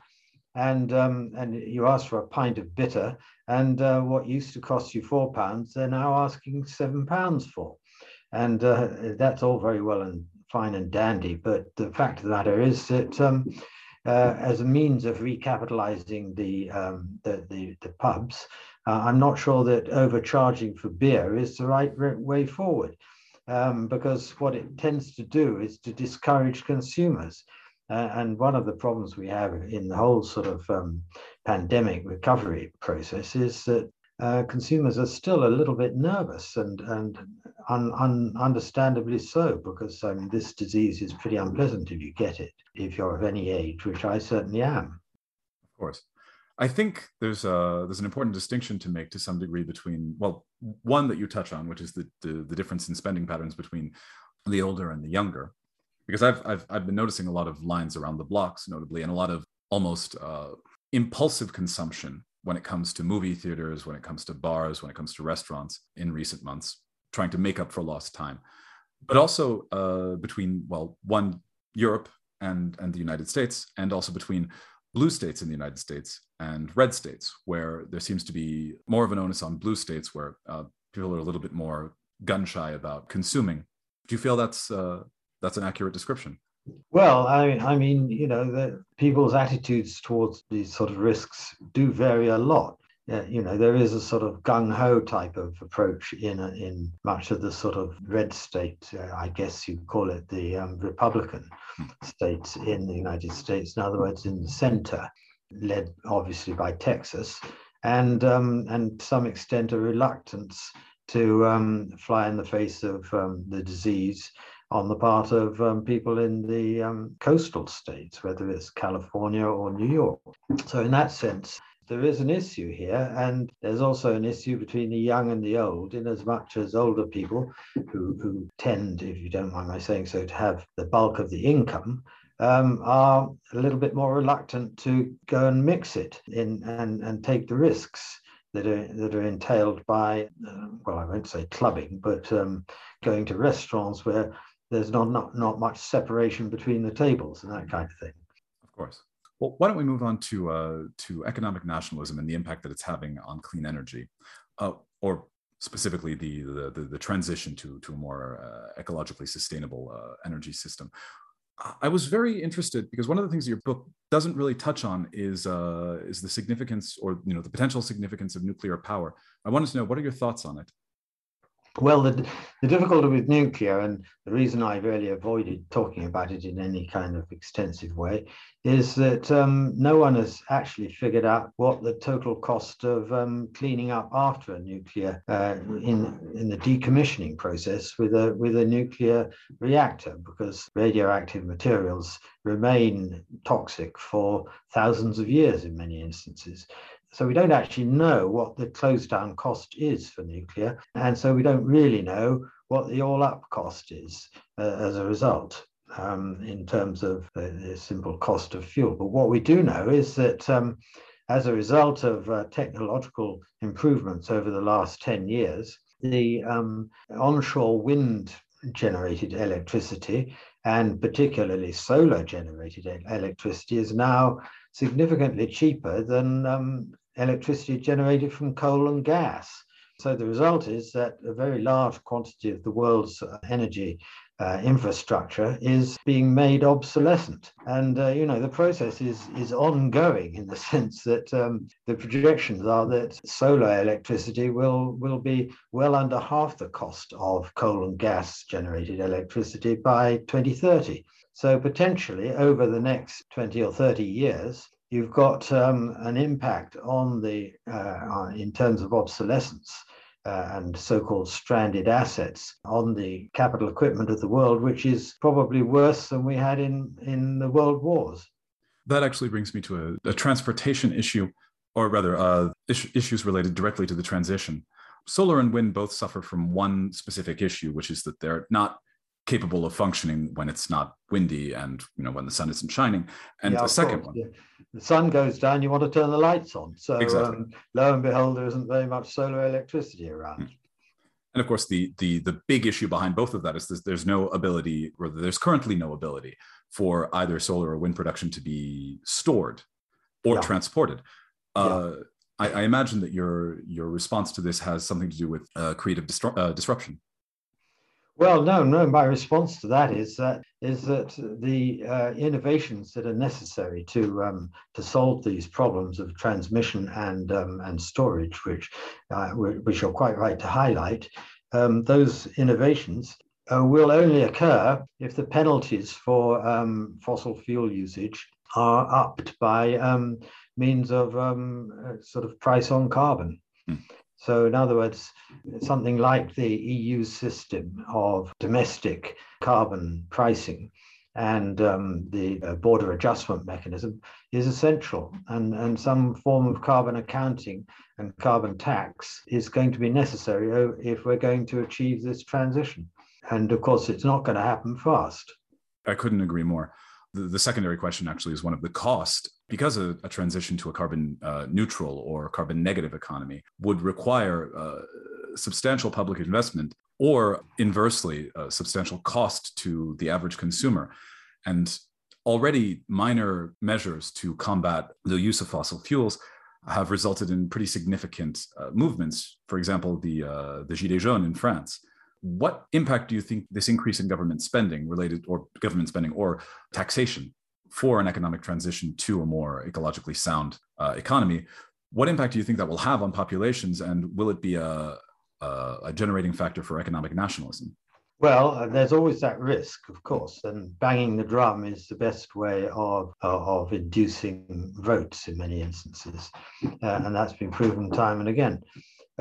and 0.55 0.93
um, 0.93 1.31
and 1.37 1.55
you 1.55 1.87
ask 1.87 2.07
for 2.07 2.19
a 2.19 2.27
pint 2.27 2.57
of 2.57 2.75
bitter 2.75 3.17
and 3.47 3.81
uh, 3.81 4.01
what 4.01 4.27
used 4.27 4.53
to 4.53 4.59
cost 4.59 4.93
you 4.93 5.01
four 5.01 5.31
pounds 5.33 5.73
they're 5.73 5.87
now 5.87 6.13
asking 6.13 6.65
seven 6.65 7.05
pounds 7.05 7.45
for. 7.47 7.75
And 8.33 8.63
uh, 8.63 8.87
that's 9.17 9.43
all 9.43 9.59
very 9.59 9.81
well 9.81 10.01
and 10.03 10.25
fine 10.51 10.75
and 10.75 10.91
dandy. 10.91 11.35
But 11.35 11.75
the 11.75 11.91
fact 11.91 12.19
of 12.19 12.25
the 12.25 12.31
matter 12.31 12.61
is 12.61 12.87
that 12.87 13.19
um, 13.21 13.45
uh, 14.05 14.35
as 14.39 14.61
a 14.61 14.65
means 14.65 15.05
of 15.05 15.19
recapitalizing 15.19 16.35
the, 16.35 16.71
um, 16.71 17.19
the, 17.23 17.45
the, 17.49 17.75
the, 17.81 17.89
pubs, 17.99 18.47
uh, 18.87 19.01
I'm 19.03 19.19
not 19.19 19.37
sure 19.37 19.63
that 19.63 19.89
overcharging 19.89 20.75
for 20.75 20.89
beer 20.89 21.37
is 21.37 21.57
the 21.57 21.67
right 21.67 21.91
way 21.97 22.45
forward. 22.45 22.95
Um, 23.47 23.87
because 23.87 24.31
what 24.39 24.55
it 24.55 24.77
tends 24.77 25.15
to 25.15 25.23
do 25.23 25.59
is 25.59 25.79
to 25.79 25.91
discourage 25.91 26.63
consumers. 26.63 27.43
Uh, 27.89 28.09
and 28.13 28.39
one 28.39 28.55
of 28.55 28.65
the 28.65 28.71
problems 28.71 29.17
we 29.17 29.27
have 29.27 29.53
in 29.53 29.89
the 29.89 29.95
whole 29.97 30.23
sort 30.23 30.47
of 30.47 30.69
um, 30.69 31.01
pandemic 31.45 32.03
recovery 32.05 32.71
process 32.79 33.35
is 33.35 33.65
that 33.65 33.91
uh, 34.21 34.43
consumers 34.43 34.99
are 34.99 35.07
still 35.07 35.45
a 35.45 35.55
little 35.57 35.75
bit 35.75 35.95
nervous 35.95 36.55
and 36.55 36.79
and 36.81 37.17
un, 37.69 37.91
un, 37.97 38.33
understandably 38.39 39.17
so 39.17 39.59
because 39.65 40.03
I 40.03 40.13
mean 40.13 40.29
this 40.29 40.53
disease 40.53 41.01
is 41.01 41.11
pretty 41.13 41.37
unpleasant 41.37 41.91
if 41.91 41.99
you 42.01 42.13
get 42.13 42.39
it 42.39 42.53
if 42.75 42.97
you're 42.97 43.15
of 43.15 43.23
any 43.23 43.49
age, 43.49 43.83
which 43.85 44.05
I 44.05 44.19
certainly 44.19 44.61
am. 44.61 44.99
Of 45.63 45.79
course. 45.79 46.03
I 46.59 46.67
think 46.67 47.07
there's 47.19 47.45
a 47.45 47.85
there's 47.87 47.99
an 47.99 48.05
important 48.05 48.35
distinction 48.35 48.77
to 48.79 48.89
make 48.89 49.09
to 49.09 49.19
some 49.19 49.39
degree 49.39 49.63
between 49.63 50.15
well 50.19 50.45
one 50.83 51.07
that 51.07 51.17
you 51.17 51.25
touch 51.25 51.51
on 51.51 51.67
which 51.67 51.81
is 51.81 51.91
the 51.91 52.07
the, 52.21 52.45
the 52.47 52.55
difference 52.55 52.89
in 52.89 52.95
spending 52.95 53.25
patterns 53.25 53.55
between 53.55 53.91
the 54.45 54.61
older 54.61 54.91
and 54.91 55.03
the 55.03 55.09
younger 55.09 55.53
because 56.05 56.21
I've, 56.21 56.45
I've 56.45 56.65
I've 56.69 56.85
been 56.85 56.95
noticing 56.95 57.25
a 57.25 57.31
lot 57.31 57.47
of 57.47 57.63
lines 57.63 57.97
around 57.97 58.17
the 58.17 58.23
blocks 58.23 58.67
notably 58.67 59.01
and 59.01 59.11
a 59.11 59.15
lot 59.15 59.31
of 59.31 59.45
almost 59.71 60.15
uh, 60.21 60.49
impulsive 60.91 61.53
consumption 61.53 62.23
when 62.43 62.57
it 62.57 62.63
comes 62.63 62.93
to 62.93 63.03
movie 63.03 63.35
theaters 63.35 63.85
when 63.85 63.95
it 63.95 64.03
comes 64.03 64.25
to 64.25 64.33
bars 64.33 64.81
when 64.81 64.89
it 64.89 64.95
comes 64.95 65.13
to 65.13 65.23
restaurants 65.23 65.81
in 65.97 66.11
recent 66.11 66.43
months 66.43 66.81
trying 67.13 67.29
to 67.29 67.37
make 67.37 67.59
up 67.59 67.71
for 67.71 67.83
lost 67.83 68.13
time 68.15 68.39
but 69.05 69.17
also 69.17 69.67
uh, 69.71 70.15
between 70.15 70.63
well 70.67 70.97
one 71.05 71.41
Europe 71.73 72.09
and 72.41 72.75
and 72.79 72.93
the 72.93 72.99
United 72.99 73.29
States 73.29 73.71
and 73.77 73.93
also 73.93 74.11
between 74.11 74.49
blue 74.93 75.09
states 75.09 75.41
in 75.41 75.47
the 75.47 75.53
United 75.53 75.79
States 75.79 76.21
and 76.39 76.75
red 76.75 76.93
states, 76.93 77.33
where 77.45 77.85
there 77.89 77.99
seems 77.99 78.23
to 78.25 78.33
be 78.33 78.73
more 78.87 79.05
of 79.05 79.11
an 79.11 79.19
onus 79.19 79.43
on 79.43 79.57
blue 79.57 79.75
states, 79.75 80.13
where 80.13 80.35
uh, 80.49 80.63
people 80.93 81.13
are 81.13 81.19
a 81.19 81.23
little 81.23 81.41
bit 81.41 81.53
more 81.53 81.93
gun 82.25 82.45
shy 82.45 82.71
about 82.71 83.09
consuming. 83.09 83.63
Do 84.07 84.15
you 84.15 84.19
feel 84.19 84.35
that's 84.35 84.69
uh, 84.69 85.03
that's 85.41 85.57
an 85.57 85.63
accurate 85.63 85.93
description? 85.93 86.39
Well, 86.91 87.27
I, 87.27 87.51
I 87.51 87.77
mean, 87.77 88.09
you 88.09 88.27
know, 88.27 88.43
the, 88.51 88.83
people's 88.97 89.33
attitudes 89.33 90.01
towards 90.01 90.43
these 90.49 90.73
sort 90.73 90.89
of 90.89 90.97
risks 90.97 91.55
do 91.73 91.91
vary 91.91 92.27
a 92.27 92.37
lot 92.37 92.77
you 93.27 93.41
know, 93.41 93.57
there 93.57 93.75
is 93.75 93.93
a 93.93 94.01
sort 94.01 94.23
of 94.23 94.41
gung 94.43 94.71
ho 94.71 94.99
type 94.99 95.35
of 95.35 95.55
approach 95.61 96.13
in 96.13 96.39
in 96.39 96.91
much 97.03 97.31
of 97.31 97.41
the 97.41 97.51
sort 97.51 97.75
of 97.75 97.95
red 98.07 98.31
state, 98.31 98.89
uh, 98.93 99.13
I 99.15 99.29
guess 99.29 99.67
you'd 99.67 99.87
call 99.87 100.09
it 100.09 100.27
the 100.29 100.57
um, 100.57 100.79
Republican 100.79 101.49
states 102.03 102.55
in 102.55 102.87
the 102.87 102.93
United 102.93 103.31
States. 103.31 103.75
In 103.75 103.83
other 103.83 103.99
words, 103.99 104.25
in 104.25 104.41
the 104.41 104.47
center, 104.47 105.09
led 105.51 105.89
obviously 106.05 106.53
by 106.53 106.73
Texas, 106.73 107.41
and 107.83 108.23
um, 108.23 108.65
and 108.69 108.99
to 108.99 109.05
some 109.05 109.25
extent 109.25 109.73
a 109.73 109.79
reluctance 109.79 110.71
to 111.09 111.45
um, 111.45 111.89
fly 111.97 112.29
in 112.29 112.37
the 112.37 112.45
face 112.45 112.83
of 112.83 113.05
um, 113.13 113.43
the 113.49 113.61
disease 113.63 114.31
on 114.71 114.87
the 114.87 114.95
part 114.95 115.31
of 115.33 115.61
um, 115.61 115.83
people 115.83 116.19
in 116.19 116.41
the 116.47 116.81
um, 116.81 117.15
coastal 117.19 117.67
states, 117.67 118.23
whether 118.23 118.49
it's 118.49 118.69
California 118.69 119.45
or 119.45 119.71
New 119.71 119.91
York. 119.93 120.19
So, 120.65 120.81
in 120.81 120.91
that 120.91 121.11
sense, 121.11 121.59
there 121.89 122.05
is 122.05 122.21
an 122.21 122.29
issue 122.29 122.73
here, 122.73 123.13
and 123.17 123.51
there's 123.61 123.81
also 123.81 124.15
an 124.15 124.23
issue 124.23 124.57
between 124.57 124.89
the 124.89 124.97
young 124.97 125.29
and 125.29 125.43
the 125.43 125.57
old, 125.57 125.93
in 125.93 126.07
as 126.07 126.25
much 126.25 126.55
as 126.55 126.73
older 126.73 127.05
people 127.05 127.51
who, 127.91 128.17
who 128.21 128.47
tend, 128.57 129.01
if 129.01 129.17
you 129.17 129.29
don't 129.29 129.51
mind 129.51 129.67
my 129.67 129.77
saying 129.77 130.05
so, 130.05 130.25
to 130.25 130.33
have 130.33 130.65
the 130.77 130.85
bulk 130.85 131.19
of 131.19 131.29
the 131.29 131.43
income. 131.43 132.03
Um, 132.39 132.79
are 132.83 133.29
a 133.53 133.59
little 133.59 133.77
bit 133.77 133.93
more 133.93 134.15
reluctant 134.15 134.75
to 134.77 135.13
go 135.27 135.47
and 135.47 135.63
mix 135.63 135.95
it 135.95 136.19
in 136.27 136.63
and, 136.63 137.03
and 137.03 137.23
take 137.23 137.47
the 137.47 137.53
risks 137.53 138.19
that 138.53 138.65
are 138.65 138.87
that 138.87 139.13
are 139.13 139.21
entailed 139.21 139.85
by 139.85 140.27
uh, 140.47 140.67
well 140.85 140.97
I 140.97 141.05
won't 141.05 141.27
say 141.27 141.45
clubbing 141.51 141.99
but 142.03 142.31
um, 142.33 142.65
going 143.03 143.25
to 143.25 143.37
restaurants 143.37 144.05
where 144.05 144.35
there's 144.71 144.89
not, 144.89 145.09
not 145.09 145.37
not 145.37 145.59
much 145.59 145.77
separation 145.77 146.49
between 146.49 146.81
the 146.81 146.91
tables 146.91 147.43
and 147.43 147.51
that 147.51 147.69
kind 147.69 147.85
of 147.85 147.97
thing. 147.99 148.13
Of 148.63 148.71
course. 148.71 149.03
Well, 149.39 149.55
why 149.57 149.67
don't 149.67 149.77
we 149.77 149.83
move 149.83 150.01
on 150.01 150.17
to 150.19 150.49
uh, 150.49 150.83
to 150.99 151.25
economic 151.25 151.65
nationalism 151.65 152.17
and 152.19 152.27
the 152.27 152.33
impact 152.33 152.63
that 152.63 152.71
it's 152.71 152.81
having 152.83 153.19
on 153.19 153.39
clean 153.41 153.65
energy, 153.65 154.07
uh, 154.59 154.71
or 155.01 155.25
specifically 155.59 156.15
the, 156.15 156.71
the, 156.73 156.87
the 156.89 156.97
transition 156.97 157.55
to 157.57 157.79
to 157.81 157.93
a 157.93 157.95
more 157.95 158.39
uh, 158.41 158.81
ecologically 158.81 159.27
sustainable 159.27 159.91
uh, 159.93 160.13
energy 160.25 160.53
system. 160.53 160.89
I 161.81 161.89
was 161.89 162.07
very 162.07 162.41
interested 162.41 162.89
because 162.89 163.07
one 163.07 163.19
of 163.19 163.23
the 163.23 163.29
things 163.29 163.47
your 163.47 163.61
book 163.65 163.87
doesn't 164.09 164.35
really 164.35 164.55
touch 164.55 164.83
on 164.83 165.07
is 165.11 165.45
uh, 165.45 165.99
is 166.07 166.21
the 166.21 166.29
significance 166.29 166.97
or 167.01 167.19
you 167.25 167.33
know 167.33 167.41
the 167.41 167.49
potential 167.49 167.81
significance 167.81 168.35
of 168.35 168.43
nuclear 168.43 168.77
power. 168.77 169.15
I 169.45 169.49
wanted 169.49 169.69
to 169.69 169.77
know 169.77 169.83
what 169.83 169.97
are 169.97 170.01
your 170.01 170.11
thoughts 170.11 170.45
on 170.45 170.57
it. 170.57 170.71
Well, 171.79 172.01
the, 172.01 172.27
the 172.61 172.67
difficulty 172.67 173.07
with 173.07 173.29
nuclear, 173.29 173.79
and 173.79 174.03
the 174.25 174.31
reason 174.33 174.61
I've 174.61 174.83
really 174.83 175.09
avoided 175.09 175.63
talking 175.71 176.05
about 176.05 176.29
it 176.31 176.43
in 176.43 176.59
any 176.59 176.85
kind 176.85 177.15
of 177.15 177.31
extensive 177.31 177.95
way, 177.95 178.25
is 178.65 178.93
that 178.95 179.31
um, 179.31 179.73
no 179.77 179.97
one 179.97 180.15
has 180.15 180.41
actually 180.49 180.91
figured 180.91 181.23
out 181.23 181.51
what 181.55 181.81
the 181.81 181.93
total 181.93 182.35
cost 182.35 182.83
of 182.83 183.13
um, 183.13 183.47
cleaning 183.53 183.89
up 183.89 184.09
after 184.13 184.55
a 184.55 184.59
nuclear 184.59 185.23
uh, 185.29 185.55
in 185.81 186.19
in 186.35 186.49
the 186.49 186.57
decommissioning 186.57 187.37
process 187.37 187.97
with 187.97 188.13
a 188.13 188.33
with 188.33 188.57
a 188.57 188.65
nuclear 188.65 189.31
reactor, 189.61 190.17
because 190.25 190.69
radioactive 190.75 191.45
materials 191.45 192.19
remain 192.43 193.23
toxic 193.45 193.97
for 193.97 194.43
thousands 194.73 195.19
of 195.19 195.29
years 195.29 195.63
in 195.63 195.77
many 195.77 196.01
instances 196.01 196.67
so 197.13 197.27
we 197.27 197.33
don't 197.33 197.51
actually 197.51 197.85
know 197.85 198.27
what 198.27 198.55
the 198.55 198.67
close 198.67 199.05
down 199.05 199.35
cost 199.35 199.75
is 199.77 200.09
for 200.09 200.23
nuclear. 200.23 200.79
And 200.95 201.17
so 201.17 201.33
we 201.33 201.43
don't 201.43 201.63
really 201.63 202.01
know 202.01 202.45
what 202.69 202.89
the 202.89 203.01
all 203.01 203.21
up 203.21 203.43
cost 203.49 203.91
is 203.91 204.29
uh, 204.57 204.75
as 204.79 204.97
a 204.97 205.05
result. 205.05 205.65
Um, 205.97 206.41
in 206.47 206.65
terms 206.65 207.03
of 207.03 207.29
the, 207.35 207.49
the, 207.49 207.75
simple 207.75 208.17
cost 208.17 208.55
of 208.55 208.63
fuel. 208.63 208.95
But 208.95 209.07
what 209.07 209.27
we 209.27 209.41
do 209.41 209.61
know 209.61 209.89
is 209.89 210.15
that 210.15 210.49
um, 210.49 210.77
as 211.27 211.47
a 211.47 211.53
result 211.53 212.05
of 212.05 212.29
uh, 212.29 212.45
technological 212.45 213.41
improvements 213.61 214.31
over 214.31 214.49
the 214.49 214.61
last 214.61 215.01
10 215.01 215.27
years, 215.27 215.77
the 215.99 216.45
um, 216.45 216.89
onshore 217.19 217.81
wind 217.81 218.33
generated 218.71 219.33
electricity 219.33 220.33
and 220.63 221.01
particularly 221.01 221.71
solar 221.71 222.23
generated 222.23 222.85
electricity 223.09 223.77
is 223.77 223.93
now 223.93 224.39
significantly 224.71 225.47
cheaper 225.47 226.03
than 226.03 226.45
um, 226.45 226.93
electricity 227.17 227.77
generated 227.77 228.33
from 228.33 228.55
coal 228.55 228.87
and 228.87 229.03
gas. 229.03 229.63
So 230.01 230.15
the 230.15 230.25
result 230.25 230.67
is 230.67 230.91
that 230.93 231.17
a 231.23 231.31
very 231.33 231.61
large 231.61 232.03
quantity 232.03 232.49
of 232.49 232.63
the 232.63 232.71
world's 232.71 233.21
uh, 233.21 233.37
energy 233.47 233.99
uh, 234.39 234.59
infrastructure 234.63 235.59
is 235.61 235.95
being 236.07 236.33
made 236.33 236.63
obsolescent. 236.63 237.53
And, 237.67 237.99
uh, 237.99 238.07
you 238.07 238.25
know, 238.25 238.39
the 238.39 238.49
process 238.49 238.99
is, 238.99 239.21
is 239.37 239.53
ongoing 239.53 240.33
in 240.33 240.47
the 240.47 240.55
sense 240.71 241.03
that 241.03 241.31
um, 241.35 241.67
the 241.85 241.93
projections 241.93 242.65
are 242.65 242.87
that 242.87 243.19
solar 243.27 243.79
electricity 243.79 244.49
will, 244.49 244.93
will 244.93 245.19
be 245.19 245.53
well 245.71 245.93
under 245.93 246.19
half 246.19 246.57
the 246.57 246.69
cost 246.69 247.13
of 247.19 247.53
coal 247.53 247.87
and 247.87 247.99
gas 247.99 248.43
generated 248.45 248.99
electricity 248.99 249.75
by 249.75 250.17
2030. 250.27 251.05
So 251.33 251.59
potentially 251.59 252.31
over 252.31 252.65
the 252.65 252.79
next 252.79 253.25
20 253.35 253.61
or 253.61 253.71
30 253.71 254.03
years, 254.03 254.67
you've 254.91 255.11
got 255.11 255.51
um, 255.51 255.95
an 255.99 256.17
impact 256.17 256.75
on 256.83 257.21
the 257.21 257.53
uh, 257.71 258.31
in 258.35 258.51
terms 258.51 258.81
of 258.81 258.93
obsolescence 258.93 259.73
uh, 260.25 260.49
and 260.51 260.77
so-called 260.77 261.27
stranded 261.27 261.87
assets 261.87 262.57
on 262.65 262.93
the 262.93 263.29
capital 263.33 263.69
equipment 263.69 264.09
of 264.09 264.19
the 264.19 264.27
world, 264.27 264.61
which 264.61 264.85
is 264.85 265.15
probably 265.21 265.63
worse 265.63 266.09
than 266.09 266.23
we 266.23 266.35
had 266.35 266.59
in 266.59 266.95
in 267.01 267.39
the 267.39 267.49
world 267.49 267.81
wars. 267.81 268.29
That 268.85 269.01
actually 269.03 269.29
brings 269.29 269.53
me 269.55 269.61
to 269.61 269.97
a, 270.05 270.09
a 270.09 270.13
transportation 270.13 270.91
issue, 270.93 271.29
or 271.73 271.87
rather, 271.87 272.17
uh, 272.17 272.49
is- 272.67 272.91
issues 272.93 273.25
related 273.25 273.55
directly 273.55 273.87
to 273.87 273.95
the 273.95 274.03
transition. 274.03 274.65
Solar 275.07 275.39
and 275.39 275.51
wind 275.51 275.73
both 275.73 275.91
suffer 275.93 276.21
from 276.21 276.53
one 276.53 276.91
specific 276.93 277.41
issue, 277.41 277.71
which 277.71 277.89
is 277.89 278.03
that 278.03 278.19
they're 278.19 278.45
not 278.49 278.77
capable 279.25 279.65
of 279.65 279.73
functioning 279.73 280.31
when 280.33 280.49
it's 280.49 280.69
not 280.69 280.95
windy 281.11 281.53
and 281.53 281.83
you 281.95 282.03
know 282.03 282.11
when 282.11 282.25
the 282.25 282.31
sun 282.31 282.49
isn't 282.49 282.69
shining 282.69 283.07
and 283.43 283.53
yeah, 283.53 283.61
the 283.61 283.67
second 283.67 284.01
course, 284.01 284.07
one 284.07 284.15
yeah. 284.15 284.25
the 284.73 284.81
sun 284.81 285.09
goes 285.09 285.37
down 285.37 285.61
you 285.61 285.69
want 285.69 285.83
to 285.83 285.89
turn 285.89 286.09
the 286.09 286.17
lights 286.17 286.55
on 286.55 286.73
so 286.75 286.97
exactly. 286.97 287.37
um, 287.37 287.49
lo 287.75 287.93
and 287.93 288.03
behold 288.03 288.35
there 288.35 288.47
isn't 288.47 288.67
very 288.67 288.87
much 288.87 289.13
solar 289.13 289.45
electricity 289.45 290.09
around 290.09 290.41
mm. 290.41 290.49
and 291.35 291.41
of 291.41 291.47
course 291.47 291.67
the 291.67 291.93
the 291.99 292.19
the 292.19 292.41
big 292.47 292.65
issue 292.65 292.87
behind 292.87 293.15
both 293.15 293.33
of 293.33 293.43
that 293.43 293.55
is 293.55 293.67
this, 293.67 293.81
there's 293.81 294.07
no 294.07 294.27
ability 294.29 294.91
or 294.97 295.09
there's 295.09 295.37
currently 295.37 295.75
no 295.75 295.93
ability 295.93 296.35
for 296.71 297.15
either 297.15 297.39
solar 297.39 297.69
or 297.69 297.77
wind 297.77 297.95
production 297.95 298.29
to 298.29 298.41
be 298.41 298.99
stored 299.05 299.61
or 300.25 300.35
yeah. 300.35 300.41
transported 300.41 301.01
uh, 301.55 301.91
I, 302.39 302.49
I, 302.49 302.61
imagine 302.61 303.01
that 303.01 303.11
your 303.11 303.59
your 303.67 303.89
response 303.89 304.31
to 304.33 304.41
this 304.41 304.59
has 304.59 304.85
something 304.85 305.09
to 305.09 305.17
do 305.17 305.27
with 305.27 305.47
uh, 305.55 305.73
creative 305.73 306.07
distru- 306.07 306.37
uh, 306.37 306.53
disruption 306.53 306.99
well, 308.15 308.41
no, 308.43 308.63
no. 308.63 308.85
My 308.85 309.03
response 309.03 309.59
to 309.61 309.67
that 309.67 309.91
is 309.91 310.15
that 310.17 310.41
is 310.61 310.83
that 310.83 311.15
the 311.41 311.83
uh, 311.87 312.11
innovations 312.11 312.91
that 312.93 313.07
are 313.07 313.13
necessary 313.13 313.83
to 313.85 314.23
um, 314.23 314.49
to 314.75 314.83
solve 314.83 315.23
these 315.23 315.47
problems 315.47 315.99
of 315.99 316.15
transmission 316.15 316.89
and 316.89 317.31
um, 317.31 317.61
and 317.63 317.81
storage, 317.81 318.45
which 318.45 318.69
uh, 319.09 319.29
which 319.31 319.81
you're 319.81 319.93
quite 319.93 320.17
right 320.17 320.37
to 320.39 320.47
highlight, 320.47 321.09
um, 321.53 321.83
those 321.83 322.27
innovations 322.37 323.17
uh, 323.51 323.63
will 323.63 323.91
only 323.91 324.23
occur 324.23 324.83
if 324.99 325.15
the 325.15 325.23
penalties 325.23 325.91
for 325.91 326.45
um, 326.47 326.99
fossil 327.01 327.35
fuel 327.35 327.71
usage 327.71 328.27
are 328.55 328.93
upped 328.93 329.37
by 329.39 329.77
um, 329.77 330.19
means 330.57 330.91
of 330.91 331.17
um, 331.17 331.99
sort 332.01 332.25
of 332.25 332.39
price 332.39 332.71
on 332.71 332.89
carbon. 332.89 333.39
Mm. 333.69 333.79
So, 334.21 334.45
in 334.45 334.53
other 334.53 334.75
words, 334.75 335.11
something 335.61 335.97
like 335.97 336.35
the 336.35 336.47
EU 336.47 337.03
system 337.03 337.83
of 337.91 338.31
domestic 338.39 339.17
carbon 339.41 340.05
pricing 340.11 340.69
and 341.15 341.59
um, 341.59 342.05
the 342.11 342.39
uh, 342.43 342.53
border 342.55 342.91
adjustment 342.91 343.47
mechanism 343.47 343.99
is 344.31 344.45
essential. 344.45 345.11
And, 345.27 345.55
and 345.55 345.79
some 345.79 346.13
form 346.13 346.45
of 346.45 346.61
carbon 346.61 346.97
accounting 346.97 347.65
and 347.97 348.15
carbon 348.17 348.59
tax 348.59 349.23
is 349.27 349.49
going 349.49 349.71
to 349.71 349.79
be 349.79 349.89
necessary 349.89 350.71
if 350.79 351.03
we're 351.03 351.17
going 351.17 351.47
to 351.47 351.63
achieve 351.63 352.03
this 352.03 352.23
transition. 352.23 352.87
And 353.31 353.51
of 353.51 353.61
course, 353.61 353.89
it's 353.89 354.05
not 354.05 354.23
going 354.23 354.35
to 354.35 354.43
happen 354.43 354.77
fast. 354.77 355.33
I 355.87 355.95
couldn't 355.95 356.21
agree 356.21 356.43
more. 356.43 356.75
The, 357.13 357.23
the 357.23 357.39
secondary 357.39 357.77
question 357.77 358.07
actually 358.07 358.33
is 358.33 358.43
one 358.43 358.53
of 358.53 358.61
the 358.61 358.69
cost 358.69 359.29
because 359.49 359.77
a, 359.77 359.97
a 360.03 360.09
transition 360.09 360.57
to 360.57 360.69
a 360.69 360.73
carbon 360.73 361.17
uh, 361.21 361.47
neutral 361.49 361.99
or 361.99 362.29
carbon 362.29 362.63
negative 362.63 362.93
economy 362.93 363.41
would 363.59 363.81
require 363.81 364.51
uh, 364.55 364.81
substantial 365.35 365.91
public 365.91 366.19
investment 366.19 366.73
or 366.99 367.43
inversely 367.57 368.29
a 368.35 368.51
substantial 368.51 368.99
cost 368.99 369.57
to 369.57 369.95
the 369.99 370.09
average 370.09 370.37
consumer. 370.37 370.91
And 371.45 371.77
already 372.25 372.83
minor 372.87 373.53
measures 373.61 374.11
to 374.11 374.35
combat 374.35 374.89
the 375.05 375.19
use 375.19 375.41
of 375.41 375.47
fossil 375.47 375.79
fuels 375.79 376.19
have 376.67 376.91
resulted 376.91 377.31
in 377.31 377.49
pretty 377.49 377.65
significant 377.65 378.45
uh, 378.57 378.69
movements. 378.71 379.37
For 379.47 379.57
example 379.57 379.97
the 379.97 380.23
uh, 380.23 380.63
the 380.67 380.75
gilets 380.75 381.01
jaunes 381.01 381.25
in 381.25 381.33
france 381.33 381.79
what 382.21 382.65
impact 382.73 383.09
do 383.09 383.15
you 383.15 383.21
think 383.21 383.45
this 383.51 383.67
increase 383.67 383.99
in 383.99 384.07
government 384.07 384.41
spending 384.41 384.87
related 384.87 385.25
or 385.27 385.47
government 385.59 385.89
spending 385.89 386.11
or 386.13 386.41
taxation 386.73 387.33
for 387.69 387.99
an 387.99 388.07
economic 388.07 388.41
transition 388.41 388.93
to 388.97 389.21
a 389.21 389.25
more 389.25 389.65
ecologically 389.67 390.15
sound 390.15 390.59
uh, 390.79 390.93
economy 390.97 391.45
what 391.93 392.07
impact 392.07 392.33
do 392.33 392.39
you 392.39 392.43
think 392.43 392.57
that 392.57 392.67
will 392.67 392.77
have 392.77 393.01
on 393.01 393.11
populations 393.11 393.81
and 393.81 394.15
will 394.15 394.29
it 394.29 394.41
be 394.41 394.55
a, 394.55 394.97
a, 395.41 395.77
a 395.85 395.93
generating 395.93 396.31
factor 396.31 396.63
for 396.63 396.79
economic 396.79 397.13
nationalism 397.13 397.75
well, 398.21 398.51
uh, 398.51 398.67
there's 398.67 398.93
always 398.93 399.19
that 399.21 399.39
risk, 399.39 399.89
of 399.89 400.03
course, 400.03 400.41
and 400.43 400.77
banging 400.79 401.17
the 401.17 401.23
drum 401.23 401.65
is 401.65 401.87
the 401.87 401.95
best 401.95 402.35
way 402.35 402.69
of 402.71 403.15
uh, 403.23 403.39
of 403.39 403.73
inducing 403.73 404.45
votes 404.75 405.27
in 405.27 405.39
many 405.39 405.59
instances, 405.59 406.29
uh, 406.63 407.01
and 407.03 407.15
that's 407.15 407.33
been 407.33 407.49
proven 407.49 407.89
time 407.89 408.19
and 408.19 408.29
again. 408.29 408.61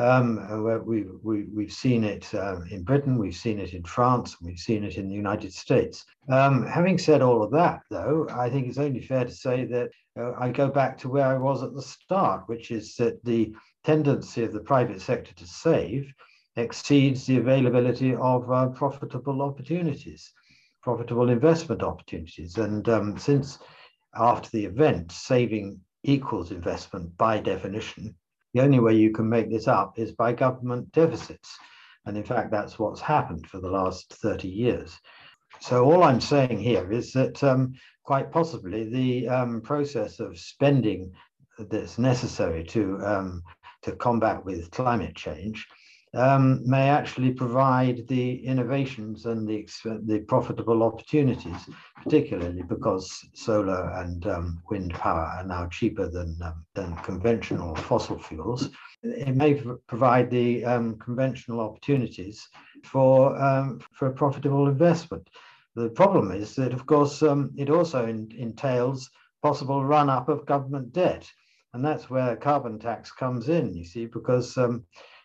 Um, 0.00 0.84
we, 0.86 1.04
we, 1.22 1.44
we've 1.54 1.72
seen 1.72 2.04
it 2.04 2.32
uh, 2.34 2.60
in 2.70 2.82
Britain, 2.84 3.18
we've 3.18 3.36
seen 3.36 3.58
it 3.58 3.74
in 3.74 3.82
France, 3.84 4.40
we've 4.40 4.58
seen 4.58 4.82
it 4.84 4.96
in 4.96 5.08
the 5.08 5.14
United 5.14 5.52
States. 5.52 6.06
Um, 6.28 6.66
having 6.66 6.96
said 6.96 7.20
all 7.20 7.42
of 7.42 7.50
that, 7.52 7.82
though, 7.90 8.26
I 8.30 8.48
think 8.48 8.66
it's 8.66 8.78
only 8.78 9.00
fair 9.00 9.24
to 9.24 9.32
say 9.32 9.66
that 9.66 9.90
uh, 10.18 10.32
I 10.38 10.50
go 10.50 10.68
back 10.68 10.96
to 10.98 11.08
where 11.08 11.26
I 11.26 11.36
was 11.36 11.62
at 11.62 11.74
the 11.74 11.82
start, 11.82 12.44
which 12.46 12.70
is 12.70 12.96
that 12.96 13.22
the 13.24 13.54
tendency 13.84 14.42
of 14.44 14.52
the 14.52 14.60
private 14.60 15.00
sector 15.02 15.34
to 15.34 15.46
save 15.46 16.12
exceeds 16.56 17.26
the 17.26 17.36
availability 17.36 18.14
of 18.14 18.50
uh, 18.50 18.68
profitable 18.68 19.42
opportunities, 19.42 20.32
profitable 20.82 21.28
investment 21.28 21.82
opportunities. 21.82 22.56
And 22.56 22.88
um, 22.88 23.18
since 23.18 23.58
after 24.14 24.48
the 24.50 24.64
event, 24.64 25.12
saving 25.12 25.80
equals 26.02 26.50
investment 26.50 27.16
by 27.18 27.38
definition, 27.38 28.14
the 28.54 28.60
only 28.60 28.80
way 28.80 28.94
you 28.94 29.10
can 29.10 29.28
make 29.28 29.50
this 29.50 29.68
up 29.68 29.98
is 29.98 30.12
by 30.12 30.32
government 30.32 30.90
deficits. 30.92 31.58
And 32.06 32.16
in 32.16 32.24
fact, 32.24 32.50
that's 32.50 32.78
what's 32.78 33.00
happened 33.00 33.46
for 33.46 33.60
the 33.60 33.70
last 33.70 34.12
30 34.14 34.48
years. 34.48 34.98
So, 35.60 35.84
all 35.84 36.04
I'm 36.04 36.20
saying 36.20 36.58
here 36.58 36.90
is 36.92 37.12
that 37.12 37.42
um, 37.44 37.74
quite 38.04 38.32
possibly 38.32 38.88
the 38.88 39.28
um, 39.28 39.60
process 39.60 40.20
of 40.20 40.38
spending 40.38 41.12
that's 41.58 41.98
necessary 41.98 42.64
to, 42.64 42.98
um, 43.04 43.42
to 43.82 43.92
combat 43.96 44.44
with 44.44 44.70
climate 44.70 45.14
change 45.14 45.66
um, 46.14 46.68
may 46.68 46.88
actually 46.88 47.32
provide 47.32 48.06
the 48.08 48.44
innovations 48.44 49.26
and 49.26 49.46
the, 49.46 49.66
the 50.06 50.24
profitable 50.26 50.82
opportunities, 50.82 51.68
particularly 52.02 52.62
because 52.62 53.24
solar 53.34 53.92
and 54.02 54.26
um, 54.26 54.62
wind 54.68 54.92
power 54.92 55.30
are 55.38 55.44
now 55.44 55.66
cheaper 55.68 56.08
than, 56.08 56.36
um, 56.42 56.64
than 56.74 56.96
conventional 56.96 57.74
fossil 57.76 58.18
fuels. 58.18 58.70
It 59.02 59.36
may 59.36 59.62
provide 59.86 60.30
the 60.30 60.64
um, 60.64 60.98
conventional 60.98 61.60
opportunities 61.60 62.48
for, 62.84 63.40
um, 63.40 63.80
for 63.92 64.08
a 64.08 64.12
profitable 64.12 64.66
investment. 64.66 65.28
The 65.76 65.90
problem 65.90 66.32
is 66.32 66.56
that, 66.56 66.72
of 66.72 66.86
course, 66.86 67.22
um, 67.22 67.52
it 67.56 67.70
also 67.70 68.06
in, 68.06 68.30
entails 68.36 69.08
possible 69.42 69.84
run 69.84 70.10
up 70.10 70.28
of 70.28 70.44
government 70.44 70.92
debt. 70.92 71.30
And 71.72 71.84
that's 71.84 72.10
where 72.10 72.34
carbon 72.34 72.80
tax 72.80 73.12
comes 73.12 73.48
in, 73.48 73.74
you 73.74 73.84
see, 73.84 74.06
because 74.06 74.58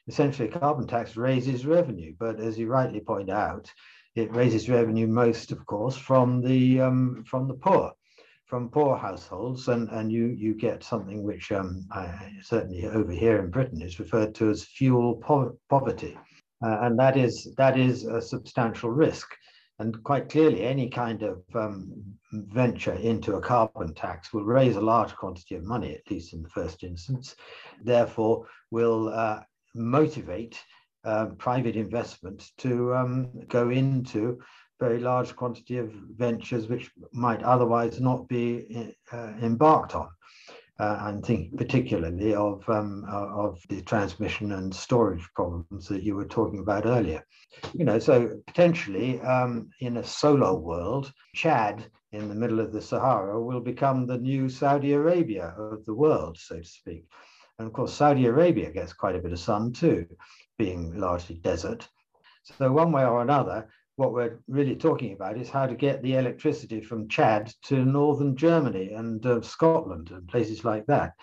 essentially 0.08 0.50
a 0.50 0.60
carbon 0.60 0.88
tax 0.88 1.18
raises 1.18 1.66
revenue, 1.66 2.14
but 2.20 2.40
as 2.40 2.58
you 2.58 2.68
rightly 2.68 3.00
point 3.00 3.30
out, 3.30 3.72
it 4.16 4.34
raises 4.34 4.70
revenue 4.70 5.08
most, 5.08 5.52
of 5.52 5.66
course, 5.66 5.98
from 5.98 6.42
the 6.42 6.80
um, 6.82 7.24
from 7.28 7.48
the 7.48 7.54
poor, 7.54 7.92
from 8.46 8.70
poor 8.70 8.96
households, 8.96 9.68
and 9.68 9.90
and 9.90 10.12
you 10.12 10.28
you 10.28 10.54
get 10.54 10.84
something 10.84 11.24
which 11.24 11.52
um, 11.52 11.86
I, 11.92 12.32
certainly 12.42 12.86
over 12.86 13.12
here 13.12 13.40
in 13.40 13.50
Britain 13.50 13.82
is 13.82 14.00
referred 14.00 14.34
to 14.36 14.50
as 14.50 14.64
fuel 14.64 15.16
po- 15.16 15.58
poverty, 15.70 16.18
uh, 16.64 16.78
and 16.82 16.98
that 17.00 17.18
is 17.18 17.54
that 17.58 17.78
is 17.78 18.06
a 18.06 18.22
substantial 18.22 18.90
risk. 18.90 19.28
And 19.78 20.02
quite 20.06 20.30
clearly, 20.30 20.64
any 20.64 20.90
kind 20.90 21.22
of 21.22 21.44
um, 21.54 21.92
venture 22.32 22.94
into 22.94 23.36
a 23.36 23.42
carbon 23.42 23.94
tax 23.94 24.32
will 24.32 24.46
raise 24.46 24.78
a 24.78 24.82
large 24.82 25.14
quantity 25.18 25.56
of 25.56 25.66
money, 25.66 25.94
at 25.94 26.10
least 26.10 26.34
in 26.34 26.42
the 26.42 26.50
first 26.50 26.84
instance. 26.84 27.36
Therefore, 27.84 28.48
will 28.72 29.10
uh, 29.10 29.42
motivate 29.76 30.60
uh, 31.04 31.28
private 31.38 31.76
investment 31.76 32.52
to 32.58 32.96
um, 32.96 33.30
go 33.48 33.70
into 33.70 34.40
very 34.80 35.00
large 35.00 35.36
quantity 35.36 35.78
of 35.78 35.92
ventures 35.92 36.68
which 36.68 36.92
might 37.14 37.44
otherwise 37.44 38.02
not 38.02 38.28
be 38.28 38.94
uh, 39.12 39.34
embarked 39.42 39.96
on. 39.96 40.10
Uh, 40.78 40.98
I'm 41.00 41.22
thinking 41.22 41.58
particularly 41.58 42.36
of, 42.36 42.68
um, 42.70 43.06
uh, 43.10 43.28
of 43.28 43.62
the 43.70 43.82
transmission 43.84 44.52
and 44.52 44.76
storage 44.76 45.26
problems 45.34 45.88
that 45.88 46.04
you 46.04 46.16
were 46.16 46.26
talking 46.26 46.60
about 46.60 46.86
earlier. 46.86 47.24
You 47.74 47.86
know, 47.86 47.98
so 48.00 48.42
potentially 48.46 49.22
um, 49.22 49.70
in 49.80 49.98
a 49.98 50.04
solar 50.04 50.54
world, 50.54 51.14
Chad 51.34 51.86
in 52.12 52.28
the 52.28 52.36
middle 52.36 52.60
of 52.60 52.74
the 52.74 52.82
Sahara 52.82 53.42
will 53.42 53.62
become 53.62 54.06
the 54.06 54.18
new 54.18 54.50
Saudi 54.50 54.92
Arabia 54.92 55.54
of 55.58 55.86
the 55.86 55.94
world, 55.94 56.38
so 56.38 56.58
to 56.58 56.66
speak. 56.66 57.06
And 57.58 57.68
of 57.68 57.74
course, 57.74 57.94
Saudi 57.94 58.26
Arabia 58.26 58.72
gets 58.72 58.94
quite 58.94 59.16
a 59.16 59.20
bit 59.20 59.32
of 59.32 59.40
sun 59.40 59.72
too, 59.72 60.06
being 60.58 60.98
largely 60.98 61.36
desert. 61.36 61.88
So, 62.44 62.72
one 62.72 62.92
way 62.92 63.06
or 63.06 63.22
another, 63.22 63.70
what 63.96 64.14
we're 64.14 64.40
really 64.48 64.76
talking 64.76 65.14
about 65.14 65.38
is 65.38 65.50
how 65.50 65.66
to 65.66 65.76
get 65.76 66.02
the 66.04 66.16
electricity 66.16 66.82
from 66.82 67.08
Chad 67.08 67.54
to 67.64 67.86
northern 67.86 68.36
Germany 68.36 68.92
and 68.92 69.26
uh, 69.26 69.42
Scotland 69.42 70.12
and 70.12 70.28
places 70.28 70.66
like 70.66 70.86
that. 70.88 71.14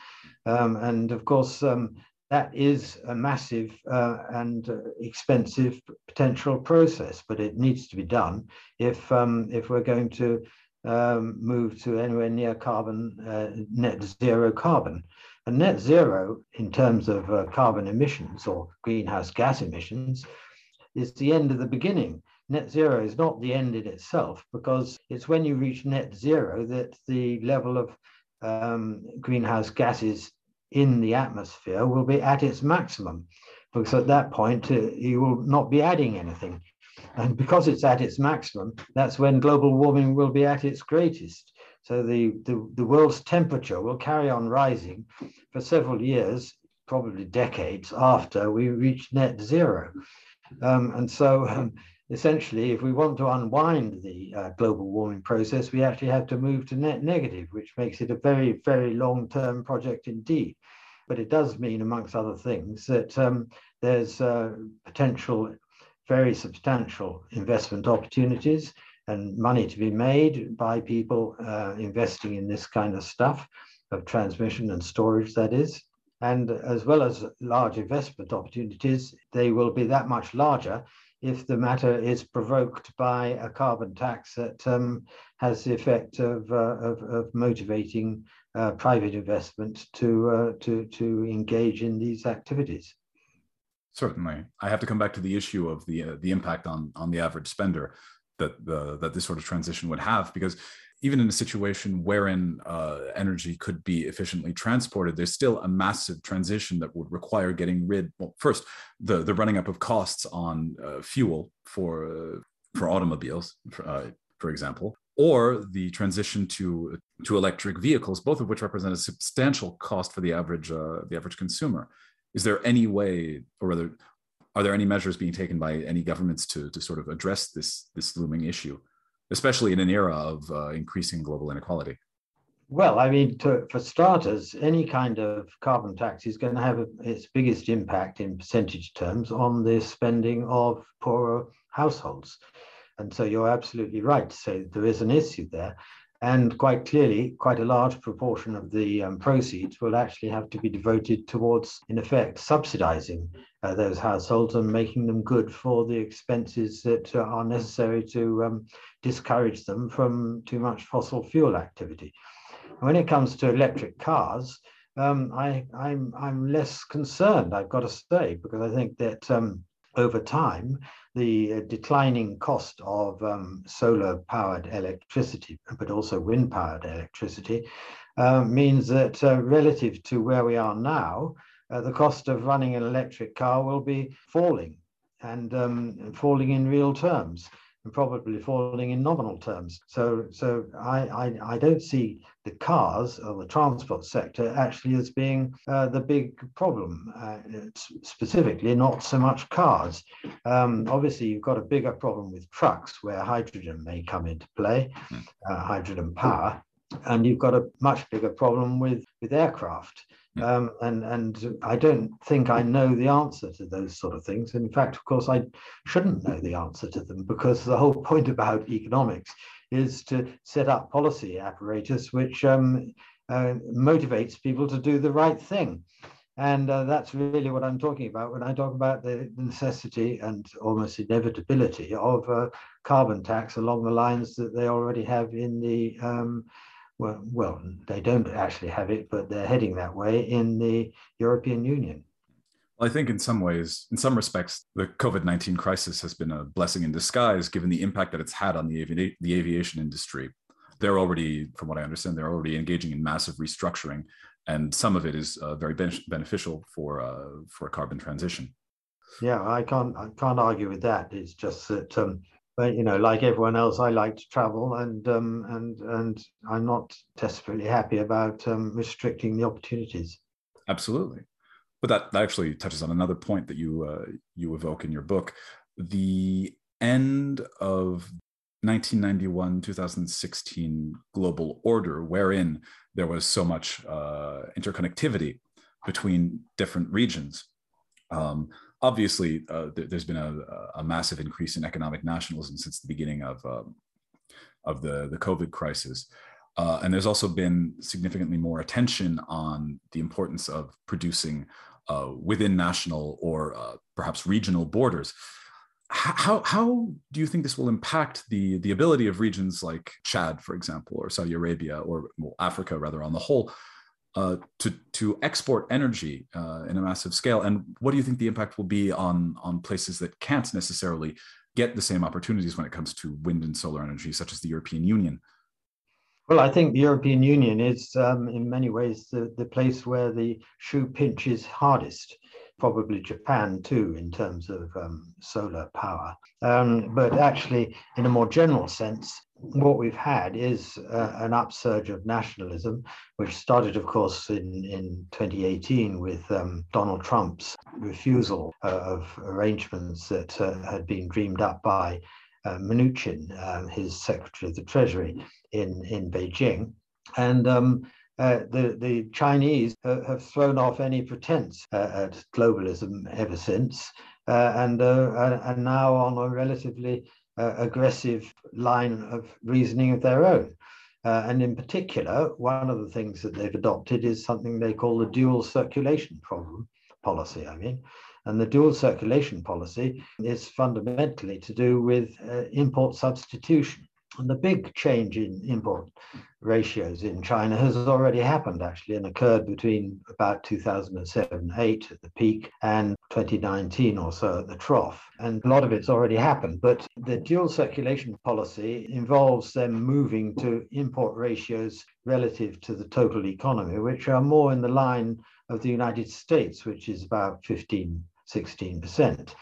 Um, 0.47 0.77
and 0.77 1.13
of 1.13 1.25
course, 1.25 1.63
um, 1.63 1.97
that 2.31 2.55
is 2.55 2.99
a 3.09 3.15
massive 3.15 3.77
uh, 3.91 4.23
and 4.31 4.69
uh, 4.71 4.79
expensive 5.01 5.79
potential 6.09 6.59
process, 6.59 7.23
but 7.29 7.41
it 7.41 7.59
needs 7.59 7.89
to 7.89 7.97
be 7.97 8.05
done 8.05 8.49
if 8.79 9.13
um, 9.13 9.49
if 9.53 9.69
we're 9.69 9.83
going 9.83 10.09
to 10.09 10.43
um, 10.85 11.37
move 11.39 11.81
to 11.83 12.01
anywhere 12.01 12.31
near 12.31 12.55
carbon 12.55 13.17
uh, 13.29 13.51
net 13.71 14.03
zero 14.03 14.51
carbon. 14.51 15.03
And 15.47 15.59
net 15.59 15.81
zero, 15.81 16.43
in 16.55 16.71
terms 16.71 17.09
of 17.09 17.29
uh, 17.29 17.47
carbon 17.53 17.89
emissions 17.89 18.47
or 18.47 18.69
greenhouse 18.83 19.31
gas 19.31 19.61
emissions, 19.61 20.25
is 20.95 21.13
the 21.15 21.33
end 21.33 21.51
of 21.51 21.59
the 21.59 21.67
beginning. 21.67 22.23
Net 22.49 22.71
zero 22.71 23.05
is 23.05 23.19
not 23.19 23.41
the 23.41 23.53
end 23.53 23.75
in 23.75 23.87
itself 23.87 24.45
because 24.53 24.99
it's 25.11 25.29
when 25.29 25.45
you 25.45 25.57
reach 25.57 25.85
net 25.85 26.15
zero 26.15 26.67
that 26.67 26.97
the 27.09 27.41
level 27.41 27.77
of 27.77 27.97
um, 28.43 29.05
greenhouse 29.21 29.71
gases 29.71 30.31
in 30.71 31.01
the 31.01 31.15
atmosphere 31.15 31.87
will 31.87 32.05
be 32.05 32.23
at 32.23 32.43
its 32.43 32.63
maximum. 32.63 33.27
Because 33.73 33.95
at 33.95 34.07
that 34.09 34.31
point, 34.31 34.71
uh, 34.71 34.81
you 34.93 35.21
will 35.21 35.43
not 35.43 35.71
be 35.71 35.83
adding 35.83 36.19
anything. 36.19 36.61
And 37.17 37.37
because 37.37 37.69
it's 37.69 37.85
at 37.85 38.01
its 38.01 38.19
maximum, 38.19 38.75
that's 38.95 39.19
when 39.19 39.41
global 39.41 39.77
warming 39.77 40.15
will 40.15 40.31
be 40.31 40.45
at 40.45 40.65
its 40.65 40.83
greatest. 40.83 41.53
So 41.83 42.03
the, 42.03 42.35
the, 42.45 42.71
the 42.75 42.85
world's 42.85 43.23
temperature 43.23 43.81
will 43.81 43.97
carry 43.97 44.31
on 44.31 44.49
rising 44.49 45.05
for 45.53 45.61
several 45.61 46.01
years, 46.01 46.55
probably 46.87 47.25
decades 47.25 47.93
after 47.93 48.51
we 48.51 48.69
reach 48.69 49.13
net 49.13 49.41
zero. 49.41 49.91
Um, 50.61 50.93
and 50.95 51.11
so 51.11 51.47
um, 51.49 51.73
essentially, 52.11 52.73
if 52.73 52.83
we 52.83 52.93
want 52.93 53.17
to 53.19 53.29
unwind 53.29 54.03
the 54.03 54.33
uh, 54.37 54.51
global 54.51 54.91
warming 54.91 55.23
process, 55.23 55.73
we 55.73 55.83
actually 55.83 56.09
have 56.09 56.27
to 56.29 56.37
move 56.37 56.67
to 56.67 56.77
net 56.77 57.03
negative, 57.03 57.49
which 57.51 57.73
makes 57.77 58.01
it 58.01 58.11
a 58.11 58.17
very, 58.17 58.61
very 58.65 58.95
long-term 58.95 59.65
project 59.65 60.07
indeed. 60.07 60.55
But 61.09 61.19
it 61.19 61.31
does 61.31 61.59
mean, 61.59 61.83
amongst 61.83 62.15
other 62.15 62.37
things, 62.37 62.87
that 62.87 63.19
um, 63.19 63.49
there's 63.81 64.21
uh, 64.21 64.53
potential 64.85 65.55
very 66.09 66.35
substantial 66.35 67.25
investment 67.31 67.87
opportunities 67.87 68.73
and 69.09 69.37
money 69.37 69.67
to 69.67 69.79
be 69.79 69.91
made 69.91 70.57
by 70.57 70.81
people 70.81 71.37
uh, 71.45 71.75
investing 71.79 72.37
in 72.37 72.49
this 72.49 72.67
kind 72.67 72.95
of 72.95 73.03
stuff 73.03 73.49
of 73.91 74.05
transmission 74.05 74.71
and 74.71 74.83
storage, 74.83 75.35
that 75.35 75.53
is. 75.53 75.83
And 76.21 76.51
as 76.51 76.85
well 76.85 77.03
as 77.03 77.25
large 77.41 77.79
investment 77.79 78.33
opportunities, 78.33 79.15
they 79.33 79.51
will 79.51 79.73
be 79.73 79.85
that 79.85 80.09
much 80.09 80.35
larger 80.35 80.85
if 81.21 81.47
the 81.47 81.57
matter 81.57 81.99
is 81.99 82.25
provoked 82.25 82.97
by 82.97 83.29
a 83.29 83.49
carbon 83.49 83.95
tax 83.95 84.35
that 84.35 84.65
um, 84.67 85.05
has 85.39 85.65
the 85.65 85.75
effect 85.75 86.19
of, 86.19 86.51
uh, 86.51 86.79
of, 86.79 87.03
of, 87.03 87.35
motivating 87.35 88.25
uh, 88.57 88.73
private 88.73 89.15
investment 89.15 89.87
to, 89.93 90.31
uh, 90.31 90.53
to, 90.61 90.85
to 90.87 91.25
engage 91.25 91.83
in 91.83 91.99
these 91.99 92.27
activities. 92.27 92.95
Certainly, 93.95 94.45
I 94.61 94.69
have 94.69 94.81
to 94.81 94.87
come 94.87 94.99
back 94.99 95.13
to 95.15 95.21
the 95.21 95.37
issue 95.37 95.69
of 95.69 95.85
the 95.87 96.03
uh, 96.03 96.17
the 96.19 96.31
impact 96.31 96.67
on 96.67 96.93
on 96.97 97.11
the 97.11 97.21
average 97.21 97.47
spender 97.47 97.95
that 98.43 98.55
the 98.71 98.81
that 99.03 99.13
this 99.15 99.25
sort 99.25 99.39
of 99.39 99.45
transition 99.45 99.89
would 99.89 100.01
have, 100.01 100.33
because 100.35 100.57
even 101.05 101.19
in 101.21 101.29
a 101.29 101.39
situation 101.43 102.05
wherein 102.05 102.61
uh, 102.65 103.01
energy 103.17 103.57
could 103.65 103.83
be 103.83 103.99
efficiently 104.13 104.53
transported, 104.53 105.17
there's 105.17 105.33
still 105.41 105.57
a 105.61 105.69
massive 105.69 106.23
transition 106.23 106.79
that 106.79 106.95
would 106.97 107.11
require 107.11 107.53
getting 107.53 107.81
rid. 107.93 108.13
Well, 108.19 108.35
first, 108.39 108.65
the 109.09 109.17
the 109.29 109.35
running 109.41 109.59
up 109.61 109.69
of 109.69 109.79
costs 109.79 110.25
on 110.27 110.77
uh, 110.87 111.01
fuel 111.03 111.51
for 111.75 111.91
uh, 112.13 112.39
for 112.79 112.89
automobiles, 112.89 113.47
uh, 113.85 114.07
for 114.39 114.51
example, 114.51 114.89
or 115.17 115.65
the 115.77 115.91
transition 115.91 116.47
to 116.57 116.99
to 117.27 117.37
electric 117.37 117.77
vehicles, 117.89 118.21
both 118.21 118.41
of 118.41 118.49
which 118.49 118.63
represent 118.63 118.93
a 118.99 119.05
substantial 119.09 119.71
cost 119.89 120.13
for 120.13 120.21
the 120.21 120.33
average 120.41 120.69
uh, 120.71 121.01
the 121.09 121.17
average 121.17 121.37
consumer 121.37 121.89
is 122.35 122.45
there 122.45 122.65
any 122.67 122.87
way, 122.87 123.43
or 123.61 123.69
rather, 123.69 123.91
are 124.55 124.63
there 124.63 124.75
any 124.75 124.85
measures 124.85 125.17
being 125.17 125.33
taken 125.33 125.59
by 125.59 125.79
any 125.79 126.03
governments 126.03 126.47
to, 126.47 126.71
to 126.71 126.81
sort 126.81 126.99
of 126.99 127.09
address 127.09 127.49
this, 127.49 127.91
this 127.95 128.17
looming 128.17 128.45
issue, 128.45 128.79
especially 129.31 129.73
in 129.73 129.81
an 129.81 129.89
era 129.89 130.15
of 130.15 130.51
uh, 130.51 130.71
increasing 130.71 131.23
global 131.23 131.51
inequality? 131.51 131.99
Well, 132.69 132.99
I 132.99 133.11
mean, 133.11 133.37
to, 133.39 133.67
for 133.71 133.79
starters, 133.79 134.55
any 134.59 134.85
kind 134.85 135.19
of 135.19 135.49
carbon 135.61 135.95
tax 135.95 136.27
is 136.27 136.39
going 136.39 136.55
to 136.55 136.61
have 136.61 136.79
a, 136.79 136.87
its 137.03 137.27
biggest 137.27 137.69
impact 137.69 138.21
in 138.21 138.39
percentage 138.39 138.95
terms 138.95 139.31
on 139.31 139.63
the 139.63 139.81
spending 139.81 140.47
of 140.49 140.85
poorer 141.01 141.49
households. 141.71 142.39
And 142.99 143.13
so 143.13 143.25
you're 143.25 143.49
absolutely 143.49 144.01
right 144.01 144.29
to 144.29 144.37
say 144.37 144.65
there 144.73 144.87
is 144.87 145.03
an 145.03 145.11
issue 145.11 145.49
there. 145.51 145.77
And 146.23 146.57
quite 146.57 146.85
clearly, 146.85 147.35
quite 147.41 147.59
a 147.59 147.65
large 147.65 148.01
proportion 148.01 148.55
of 148.55 148.71
the 148.71 149.03
um, 149.03 149.19
proceeds 149.19 149.81
will 149.81 149.97
actually 149.97 150.29
have 150.29 150.49
to 150.51 150.59
be 150.59 150.69
devoted 150.69 151.27
towards, 151.27 151.81
in 151.89 151.99
effect, 151.99 152.39
subsidizing 152.39 153.29
uh, 153.65 153.75
those 153.75 153.99
households 153.99 154.55
and 154.55 154.73
making 154.73 155.09
them 155.09 155.23
good 155.23 155.53
for 155.53 155.85
the 155.85 155.97
expenses 155.97 156.81
that 156.83 157.13
uh, 157.17 157.23
are 157.23 157.45
necessary 157.45 158.05
to 158.05 158.45
um, 158.45 158.67
discourage 159.03 159.65
them 159.65 159.89
from 159.89 160.45
too 160.47 160.61
much 160.61 160.85
fossil 160.85 161.25
fuel 161.25 161.57
activity. 161.57 162.13
When 162.79 162.95
it 162.95 163.09
comes 163.09 163.35
to 163.37 163.51
electric 163.51 163.99
cars, 163.99 164.61
um, 164.97 165.33
I, 165.35 165.65
am 165.77 166.53
less 166.53 166.85
concerned, 166.85 167.53
I've 167.53 167.69
got 167.69 167.81
to 167.81 167.89
say, 167.89 168.39
because 168.41 168.63
I 168.63 168.73
think 168.73 168.97
that 168.99 169.29
um, 169.29 169.65
over 169.97 170.21
time, 170.21 170.79
the 171.15 171.55
uh, 171.55 171.61
declining 171.69 172.39
cost 172.39 172.81
of 172.85 173.23
um, 173.23 173.63
solar 173.67 174.19
powered 174.29 174.67
electricity, 174.67 175.59
but 175.79 175.91
also 175.91 176.19
wind 176.19 176.51
powered 176.51 176.85
electricity, 176.85 177.67
uh, 178.17 178.45
means 178.45 178.89
that 178.89 179.23
uh, 179.23 179.43
relative 179.43 180.03
to 180.05 180.23
where 180.23 180.45
we 180.45 180.57
are 180.57 180.75
now, 180.75 181.35
uh, 181.71 181.81
the 181.81 181.93
cost 181.93 182.29
of 182.29 182.45
running 182.45 182.77
an 182.77 182.83
electric 182.83 183.35
car 183.35 183.63
will 183.63 183.81
be 183.81 184.15
falling 184.29 184.75
and 185.23 185.55
um, 185.55 186.13
falling 186.15 186.51
in 186.51 186.69
real 186.69 186.93
terms 186.93 187.49
and 187.85 187.93
probably 187.93 188.39
falling 188.39 188.91
in 188.91 189.03
nominal 189.03 189.39
terms. 189.39 189.81
So, 189.87 190.27
so 190.31 190.67
I, 190.79 191.09
I, 191.09 191.55
I 191.55 191.59
don't 191.59 191.83
see 191.83 192.21
the 192.45 192.53
cars 192.53 193.19
or 193.19 193.37
the 193.37 193.47
transport 193.47 194.05
sector 194.05 194.55
actually 194.57 194.95
as 194.95 195.11
being 195.11 195.55
uh, 195.69 195.89
the 195.89 196.01
big 196.01 196.35
problem. 196.55 197.13
Uh, 197.17 197.39
specifically, 198.03 198.75
not 198.75 199.03
so 199.03 199.19
much 199.19 199.49
cars. 199.49 200.03
Um, 200.45 200.87
obviously, 200.89 201.29
you've 201.29 201.43
got 201.43 201.59
a 201.59 201.63
bigger 201.63 201.93
problem 201.93 202.31
with 202.31 202.51
trucks 202.51 203.03
where 203.03 203.21
hydrogen 203.21 203.83
may 203.85 204.03
come 204.03 204.27
into 204.27 204.47
play, 204.57 204.93
hmm. 204.95 205.19
uh, 205.49 205.63
hydrogen 205.63 206.15
power, 206.15 206.63
and 207.07 207.27
you've 207.27 207.39
got 207.39 207.55
a 207.55 207.69
much 207.81 208.09
bigger 208.11 208.29
problem 208.29 208.79
with 208.79 209.05
with 209.21 209.33
aircraft. 209.33 210.05
Um, 210.41 210.71
and 210.81 211.05
and 211.05 211.59
I 211.63 211.77
don't 211.77 212.11
think 212.25 212.49
I 212.49 212.63
know 212.63 212.95
the 212.95 213.09
answer 213.09 213.53
to 213.53 213.67
those 213.67 213.99
sort 213.99 214.15
of 214.15 214.25
things. 214.25 214.55
In 214.55 214.71
fact, 214.71 214.97
of 214.97 215.05
course, 215.05 215.29
I 215.29 215.43
shouldn't 215.87 216.27
know 216.27 216.39
the 216.41 216.55
answer 216.55 216.89
to 216.91 217.05
them 217.05 217.25
because 217.25 217.65
the 217.65 217.77
whole 217.77 217.95
point 218.05 218.29
about 218.29 218.69
economics 218.69 219.33
is 219.71 220.05
to 220.05 220.33
set 220.45 220.69
up 220.69 220.91
policy 220.91 221.39
apparatus 221.39 222.13
which 222.13 222.45
um, 222.45 222.93
uh, 223.29 223.55
motivates 223.75 224.41
people 224.43 224.67
to 224.69 224.79
do 224.79 224.99
the 224.99 225.13
right 225.13 225.41
thing. 225.41 225.83
And 226.39 226.71
uh, 226.71 226.85
that's 226.85 227.15
really 227.15 227.51
what 227.51 227.63
I'm 227.63 227.79
talking 227.79 228.09
about 228.09 228.33
when 228.33 228.43
I 228.43 228.55
talk 228.55 228.75
about 228.75 229.03
the 229.03 229.31
necessity 229.37 230.19
and 230.21 230.47
almost 230.63 230.99
inevitability 230.99 231.95
of 231.95 232.27
a 232.31 232.51
carbon 232.85 233.23
tax 233.23 233.57
along 233.57 233.85
the 233.85 233.91
lines 233.91 234.35
that 234.37 234.55
they 234.55 234.69
already 234.69 235.05
have 235.05 235.35
in 235.35 235.61
the 235.61 235.99
um, 236.01 236.45
well, 237.03 237.21
well, 237.33 237.63
they 237.89 238.01
don't 238.01 238.29
actually 238.29 238.69
have 238.69 238.91
it, 238.91 239.11
but 239.11 239.29
they're 239.29 239.47
heading 239.47 239.75
that 239.75 239.95
way 239.95 240.21
in 240.21 240.59
the 240.59 240.93
European 241.19 241.65
Union. 241.65 242.05
I 242.81 242.89
think 242.89 243.11
in 243.11 243.19
some 243.19 243.41
ways, 243.41 243.87
in 243.91 243.97
some 243.97 244.15
respects, 244.15 244.67
the 244.77 244.87
COVID 244.87 245.25
19 245.25 245.57
crisis 245.57 246.01
has 246.01 246.15
been 246.15 246.31
a 246.31 246.45
blessing 246.45 246.85
in 246.85 246.93
disguise 246.93 247.49
given 247.49 247.71
the 247.71 247.83
impact 247.83 248.13
that 248.13 248.21
it's 248.21 248.33
had 248.33 248.57
on 248.57 248.69
the, 248.69 248.83
avi- 248.83 249.17
the 249.21 249.35
aviation 249.35 249.81
industry. 249.81 250.31
They're 250.79 250.99
already, 250.99 251.49
from 251.57 251.67
what 251.67 251.79
I 251.79 251.83
understand, 251.83 252.17
they're 252.17 252.33
already 252.33 252.57
engaging 252.57 252.93
in 252.93 253.03
massive 253.03 253.35
restructuring, 253.37 254.05
and 254.47 254.73
some 254.73 254.95
of 254.95 255.05
it 255.05 255.17
is 255.17 255.37
uh, 255.39 255.57
very 255.57 255.75
ben- 255.75 256.05
beneficial 256.07 256.65
for, 256.73 257.01
uh, 257.01 257.43
for 257.49 257.67
a 257.67 257.71
carbon 257.71 257.99
transition. 257.99 258.55
Yeah, 259.21 259.43
I 259.43 259.63
can't 259.63 259.95
I 259.97 260.07
can't 260.17 260.39
argue 260.39 260.69
with 260.69 260.83
that. 260.83 261.13
It's 261.13 261.35
just 261.35 261.69
that 261.69 261.99
um, 261.99 262.23
you 262.67 262.83
know, 262.83 262.97
like 262.97 263.23
everyone 263.23 263.57
else, 263.57 263.79
I 263.79 263.91
like 263.91 264.17
to 264.17 264.29
travel, 264.31 264.75
and 264.75 265.07
um, 265.09 265.45
and 265.49 265.81
and 265.81 266.25
I'm 266.51 266.67
not 266.67 266.95
desperately 267.17 267.67
happy 267.67 267.99
about 267.99 268.47
um, 268.49 268.77
restricting 268.77 269.37
the 269.37 269.45
opportunities. 269.45 270.19
Absolutely, 270.69 271.21
but 271.81 271.89
that, 271.89 272.13
that 272.13 272.23
actually 272.23 272.55
touches 272.55 272.83
on 272.83 272.91
another 272.91 273.15
point 273.15 273.47
that 273.49 273.57
you 273.57 273.85
uh, 273.85 274.05
you 274.37 274.55
evoke 274.55 274.85
in 274.85 274.93
your 274.93 275.03
book: 275.03 275.35
the 275.77 276.55
end 276.81 277.41
of 277.61 278.11
1991 278.63 279.61
2016 279.61 280.95
global 281.15 281.61
order, 281.65 282.05
wherein 282.05 282.61
there 282.95 283.07
was 283.07 283.25
so 283.25 283.45
much 283.45 283.85
uh, 283.87 284.43
interconnectivity 284.59 285.39
between 285.87 286.41
different 286.57 286.89
regions. 286.93 287.45
Um, 288.11 288.51
obviously, 288.83 289.45
uh, 289.49 289.71
th- 289.75 289.89
there's 289.89 290.05
been 290.05 290.17
a, 290.17 290.39
a, 290.77 290.85
massive 290.85 291.21
increase 291.21 291.57
in 291.57 291.65
economic 291.65 292.05
nationalism 292.05 292.57
since 292.57 292.81
the 292.81 292.89
beginning 292.89 293.23
of 293.23 293.45
um, 293.47 293.75
of 294.65 294.83
the 294.83 295.09
the 295.11 295.19
COVID 295.19 295.51
crisis, 295.51 296.09
uh, 296.57 296.81
and 296.83 296.93
there's 296.93 297.07
also 297.07 297.29
been 297.29 297.75
significantly 297.81 298.37
more 298.37 298.61
attention 298.61 299.21
on 299.29 299.81
the 299.93 300.01
importance 300.01 300.49
of 300.49 300.75
producing 300.87 301.47
uh, 301.89 302.11
within 302.21 302.57
national 302.57 303.19
or 303.21 303.57
uh, 303.57 303.77
perhaps 303.97 304.27
regional 304.27 304.65
borders. 304.65 305.15
How, 305.95 306.41
how 306.43 306.89
do 307.13 307.21
you 307.21 307.27
think 307.27 307.45
this 307.45 307.59
will 307.59 307.69
impact 307.69 308.25
the, 308.31 308.57
the 308.59 308.71
ability 308.71 309.09
of 309.09 309.21
regions 309.21 309.63
like 309.63 309.91
Chad, 310.05 310.41
for 310.41 310.55
example, 310.55 310.97
or 310.99 311.11
Saudi 311.11 311.35
Arabia, 311.35 311.81
or 311.81 312.09
well, 312.17 312.35
Africa 312.39 312.79
rather 312.79 313.03
on 313.03 313.13
the 313.13 313.19
whole, 313.19 313.53
uh, 314.15 314.37
to 314.59 314.73
to 314.93 315.19
export 315.23 315.67
energy 315.71 316.27
uh, 316.35 316.65
in 316.69 316.77
a 316.77 316.83
massive 316.83 317.15
scale? 317.15 317.43
And 317.43 317.65
what 317.81 317.93
do 317.93 317.97
you 317.97 318.03
think 318.03 318.19
the 318.19 318.27
impact 318.27 318.59
will 318.59 318.65
be 318.65 318.93
on 318.93 319.37
on 319.43 319.61
places 319.61 319.99
that 320.01 320.19
can't 320.21 320.53
necessarily 320.55 321.17
get 321.57 321.77
the 321.77 321.83
same 321.83 322.05
opportunities 322.05 322.57
when 322.57 322.67
it 322.67 322.73
comes 322.73 322.95
to 322.95 323.19
wind 323.23 323.45
and 323.45 323.57
solar 323.57 323.83
energy, 323.83 324.13
such 324.13 324.33
as 324.33 324.41
the 324.41 324.49
European 324.49 324.85
Union? 324.85 325.21
Well, 326.29 326.41
I 326.41 326.51
think 326.51 326.73
the 326.73 326.81
European 326.81 327.23
Union 327.23 327.61
is, 327.61 327.95
um, 327.97 328.29
in 328.29 328.49
many 328.49 328.71
ways, 328.71 329.09
the, 329.11 329.35
the 329.37 329.45
place 329.45 329.85
where 329.85 330.13
the 330.13 330.39
shoe 330.59 330.87
pinches 330.87 331.45
hardest. 331.45 332.17
Probably 332.59 333.01
Japan 333.01 333.61
too, 333.63 333.97
in 333.99 334.11
terms 334.11 334.49
of 334.49 334.71
um, 334.77 335.15
solar 335.21 335.69
power. 335.75 336.15
Um, 336.43 336.95
but 336.95 337.19
actually, 337.19 337.75
in 337.97 338.07
a 338.07 338.09
more 338.09 338.29
general 338.29 338.69
sense, 338.69 339.13
what 339.43 339.77
we've 339.77 339.95
had 339.95 340.37
is 340.37 340.79
uh, 340.91 341.17
an 341.17 341.33
upsurge 341.33 341.91
of 341.91 342.07
nationalism, 342.07 342.85
which 343.17 343.35
started, 343.35 343.77
of 343.77 343.85
course, 343.85 344.31
in, 344.31 344.65
in 344.65 345.05
2018 345.11 345.99
with 345.99 346.31
um, 346.31 346.65
Donald 346.73 347.03
Trump's 347.03 347.57
refusal 347.77 348.55
uh, 348.63 348.81
of 348.85 349.19
arrangements 349.19 350.09
that 350.09 350.41
uh, 350.41 350.55
had 350.63 350.87
been 350.87 351.09
dreamed 351.09 351.41
up 351.41 351.61
by 351.63 352.01
uh, 352.45 352.59
Mnuchin, 352.59 353.31
um, 353.43 353.69
his 353.69 354.01
Secretary 354.01 354.51
of 354.51 354.57
the 354.57 354.63
Treasury 354.63 355.25
in, 355.51 355.85
in 355.87 356.11
Beijing. 356.11 356.73
And 357.17 357.49
um, 357.49 357.83
uh, 358.19 358.41
the, 358.51 358.77
the 358.81 359.09
Chinese 359.13 359.75
have 359.85 360.23
thrown 360.25 360.57
off 360.57 360.79
any 360.79 361.03
pretense 361.03 361.67
uh, 361.73 361.91
at 361.93 362.25
globalism 362.35 363.13
ever 363.13 363.37
since, 363.37 363.91
and, 364.29 364.81
and 364.81 365.65
now 365.65 365.95
on 365.95 366.17
a 366.17 366.29
relatively 366.29 367.05
uh, 367.39 367.55
aggressive 367.59 368.33
line 368.53 369.03
of 369.11 369.27
reasoning 369.45 369.93
of 369.93 370.01
their 370.01 370.25
own. 370.25 370.55
Uh, 371.05 371.25
and 371.27 371.43
in 371.43 371.57
particular, 371.57 372.31
one 372.37 372.71
of 372.71 372.79
the 372.81 372.89
things 372.89 373.23
that 373.23 373.35
they've 373.35 373.55
adopted 373.55 374.05
is 374.05 374.25
something 374.25 374.59
they 374.59 374.73
call 374.73 374.99
the 374.99 375.07
dual 375.07 375.43
circulation 375.43 376.21
problem 376.23 376.69
policy. 377.03 377.47
I 377.47 377.57
mean, 377.57 377.83
and 378.25 378.41
the 378.41 378.47
dual 378.47 378.73
circulation 378.73 379.43
policy 379.43 380.05
is 380.21 380.49
fundamentally 380.49 381.39
to 381.41 381.53
do 381.53 381.83
with 381.83 382.11
uh, 382.29 382.45
import 382.53 382.95
substitution. 382.95 383.89
And 384.19 384.29
the 384.29 384.35
big 384.35 384.75
change 384.75 385.17
in 385.17 385.41
import 385.49 385.89
ratios 386.43 387.03
in 387.03 387.23
China 387.23 387.57
has 387.57 387.77
already 387.77 388.19
happened, 388.19 388.63
actually, 388.63 388.97
and 388.97 389.07
occurred 389.07 389.47
between 389.47 390.01
about 390.11 390.45
2007 390.45 391.53
8 391.57 391.93
at 391.93 392.03
the 392.03 392.11
peak 392.11 392.51
and 392.63 392.97
2019 393.11 393.97
or 393.97 394.13
so 394.13 394.41
at 394.41 394.49
the 394.49 394.57
trough. 394.57 395.03
And 395.19 395.43
a 395.45 395.49
lot 395.49 395.65
of 395.65 395.73
it's 395.73 395.89
already 395.89 396.17
happened. 396.17 396.61
But 396.61 396.87
the 396.97 397.17
dual 397.17 397.49
circulation 397.49 398.17
policy 398.25 398.89
involves 398.93 399.53
them 399.53 399.73
moving 399.73 400.35
to 400.37 400.67
import 400.73 401.17
ratios 401.17 401.85
relative 402.05 402.61
to 402.63 402.75
the 402.75 402.89
total 402.89 403.27
economy, 403.27 403.79
which 403.79 404.09
are 404.09 404.21
more 404.21 404.53
in 404.53 404.61
the 404.61 404.69
line 404.69 405.19
of 405.49 405.63
the 405.63 405.71
United 405.71 406.11
States, 406.11 406.65
which 406.65 406.89
is 406.89 407.05
about 407.05 407.45
15, 407.47 408.03
16% 408.29 409.35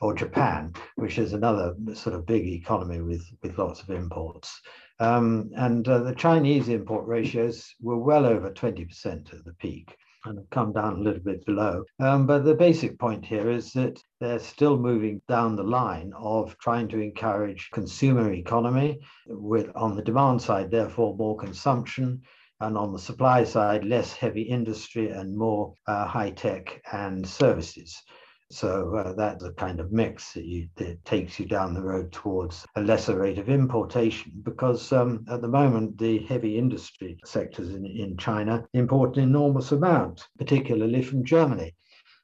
or 0.00 0.14
Japan, 0.14 0.72
which 0.96 1.18
is 1.18 1.32
another 1.32 1.74
sort 1.94 2.14
of 2.14 2.26
big 2.26 2.46
economy 2.46 3.00
with, 3.00 3.24
with 3.42 3.58
lots 3.58 3.82
of 3.82 3.90
imports. 3.90 4.60
Um, 4.98 5.50
and 5.56 5.86
uh, 5.88 5.98
the 5.98 6.14
Chinese 6.14 6.68
import 6.68 7.06
ratios 7.06 7.74
were 7.80 7.98
well 7.98 8.26
over 8.26 8.50
20% 8.50 9.32
at 9.32 9.44
the 9.44 9.54
peak 9.54 9.96
and 10.24 10.38
have 10.38 10.50
come 10.50 10.72
down 10.72 10.94
a 10.94 11.00
little 11.00 11.22
bit 11.22 11.44
below. 11.46 11.84
Um, 12.00 12.26
but 12.26 12.44
the 12.44 12.54
basic 12.54 12.98
point 12.98 13.24
here 13.24 13.50
is 13.50 13.72
that 13.74 14.02
they're 14.20 14.38
still 14.38 14.76
moving 14.76 15.22
down 15.28 15.56
the 15.56 15.62
line 15.62 16.12
of 16.16 16.56
trying 16.58 16.88
to 16.88 17.00
encourage 17.00 17.70
consumer 17.72 18.32
economy 18.32 18.98
with 19.26 19.70
on 19.74 19.94
the 19.96 20.02
demand 20.02 20.42
side, 20.42 20.70
therefore 20.70 21.16
more 21.16 21.36
consumption, 21.36 22.22
and 22.60 22.76
on 22.76 22.92
the 22.92 22.98
supply 22.98 23.44
side, 23.44 23.84
less 23.84 24.12
heavy 24.14 24.42
industry 24.42 25.10
and 25.10 25.36
more 25.36 25.74
uh, 25.86 26.06
high 26.06 26.30
tech 26.30 26.82
and 26.92 27.26
services. 27.26 28.02
So 28.50 28.94
uh, 28.94 29.12
that's 29.14 29.42
a 29.42 29.52
kind 29.52 29.80
of 29.80 29.90
mix 29.90 30.34
that, 30.34 30.44
you, 30.44 30.68
that, 30.76 31.04
takes 31.04 31.40
you 31.40 31.46
down 31.46 31.74
the 31.74 31.82
road 31.82 32.12
towards 32.12 32.64
a 32.76 32.80
lesser 32.80 33.18
rate 33.18 33.38
of 33.38 33.48
importation 33.48 34.32
because 34.44 34.92
um, 34.92 35.24
at 35.28 35.42
the 35.42 35.48
moment 35.48 35.98
the 35.98 36.20
heavy 36.26 36.56
industry 36.56 37.18
sectors 37.24 37.70
in, 37.70 37.84
in 37.84 38.16
China 38.16 38.64
import 38.72 39.16
an 39.16 39.24
enormous 39.24 39.72
amount, 39.72 40.28
particularly 40.38 41.02
from 41.02 41.24
Germany. 41.24 41.74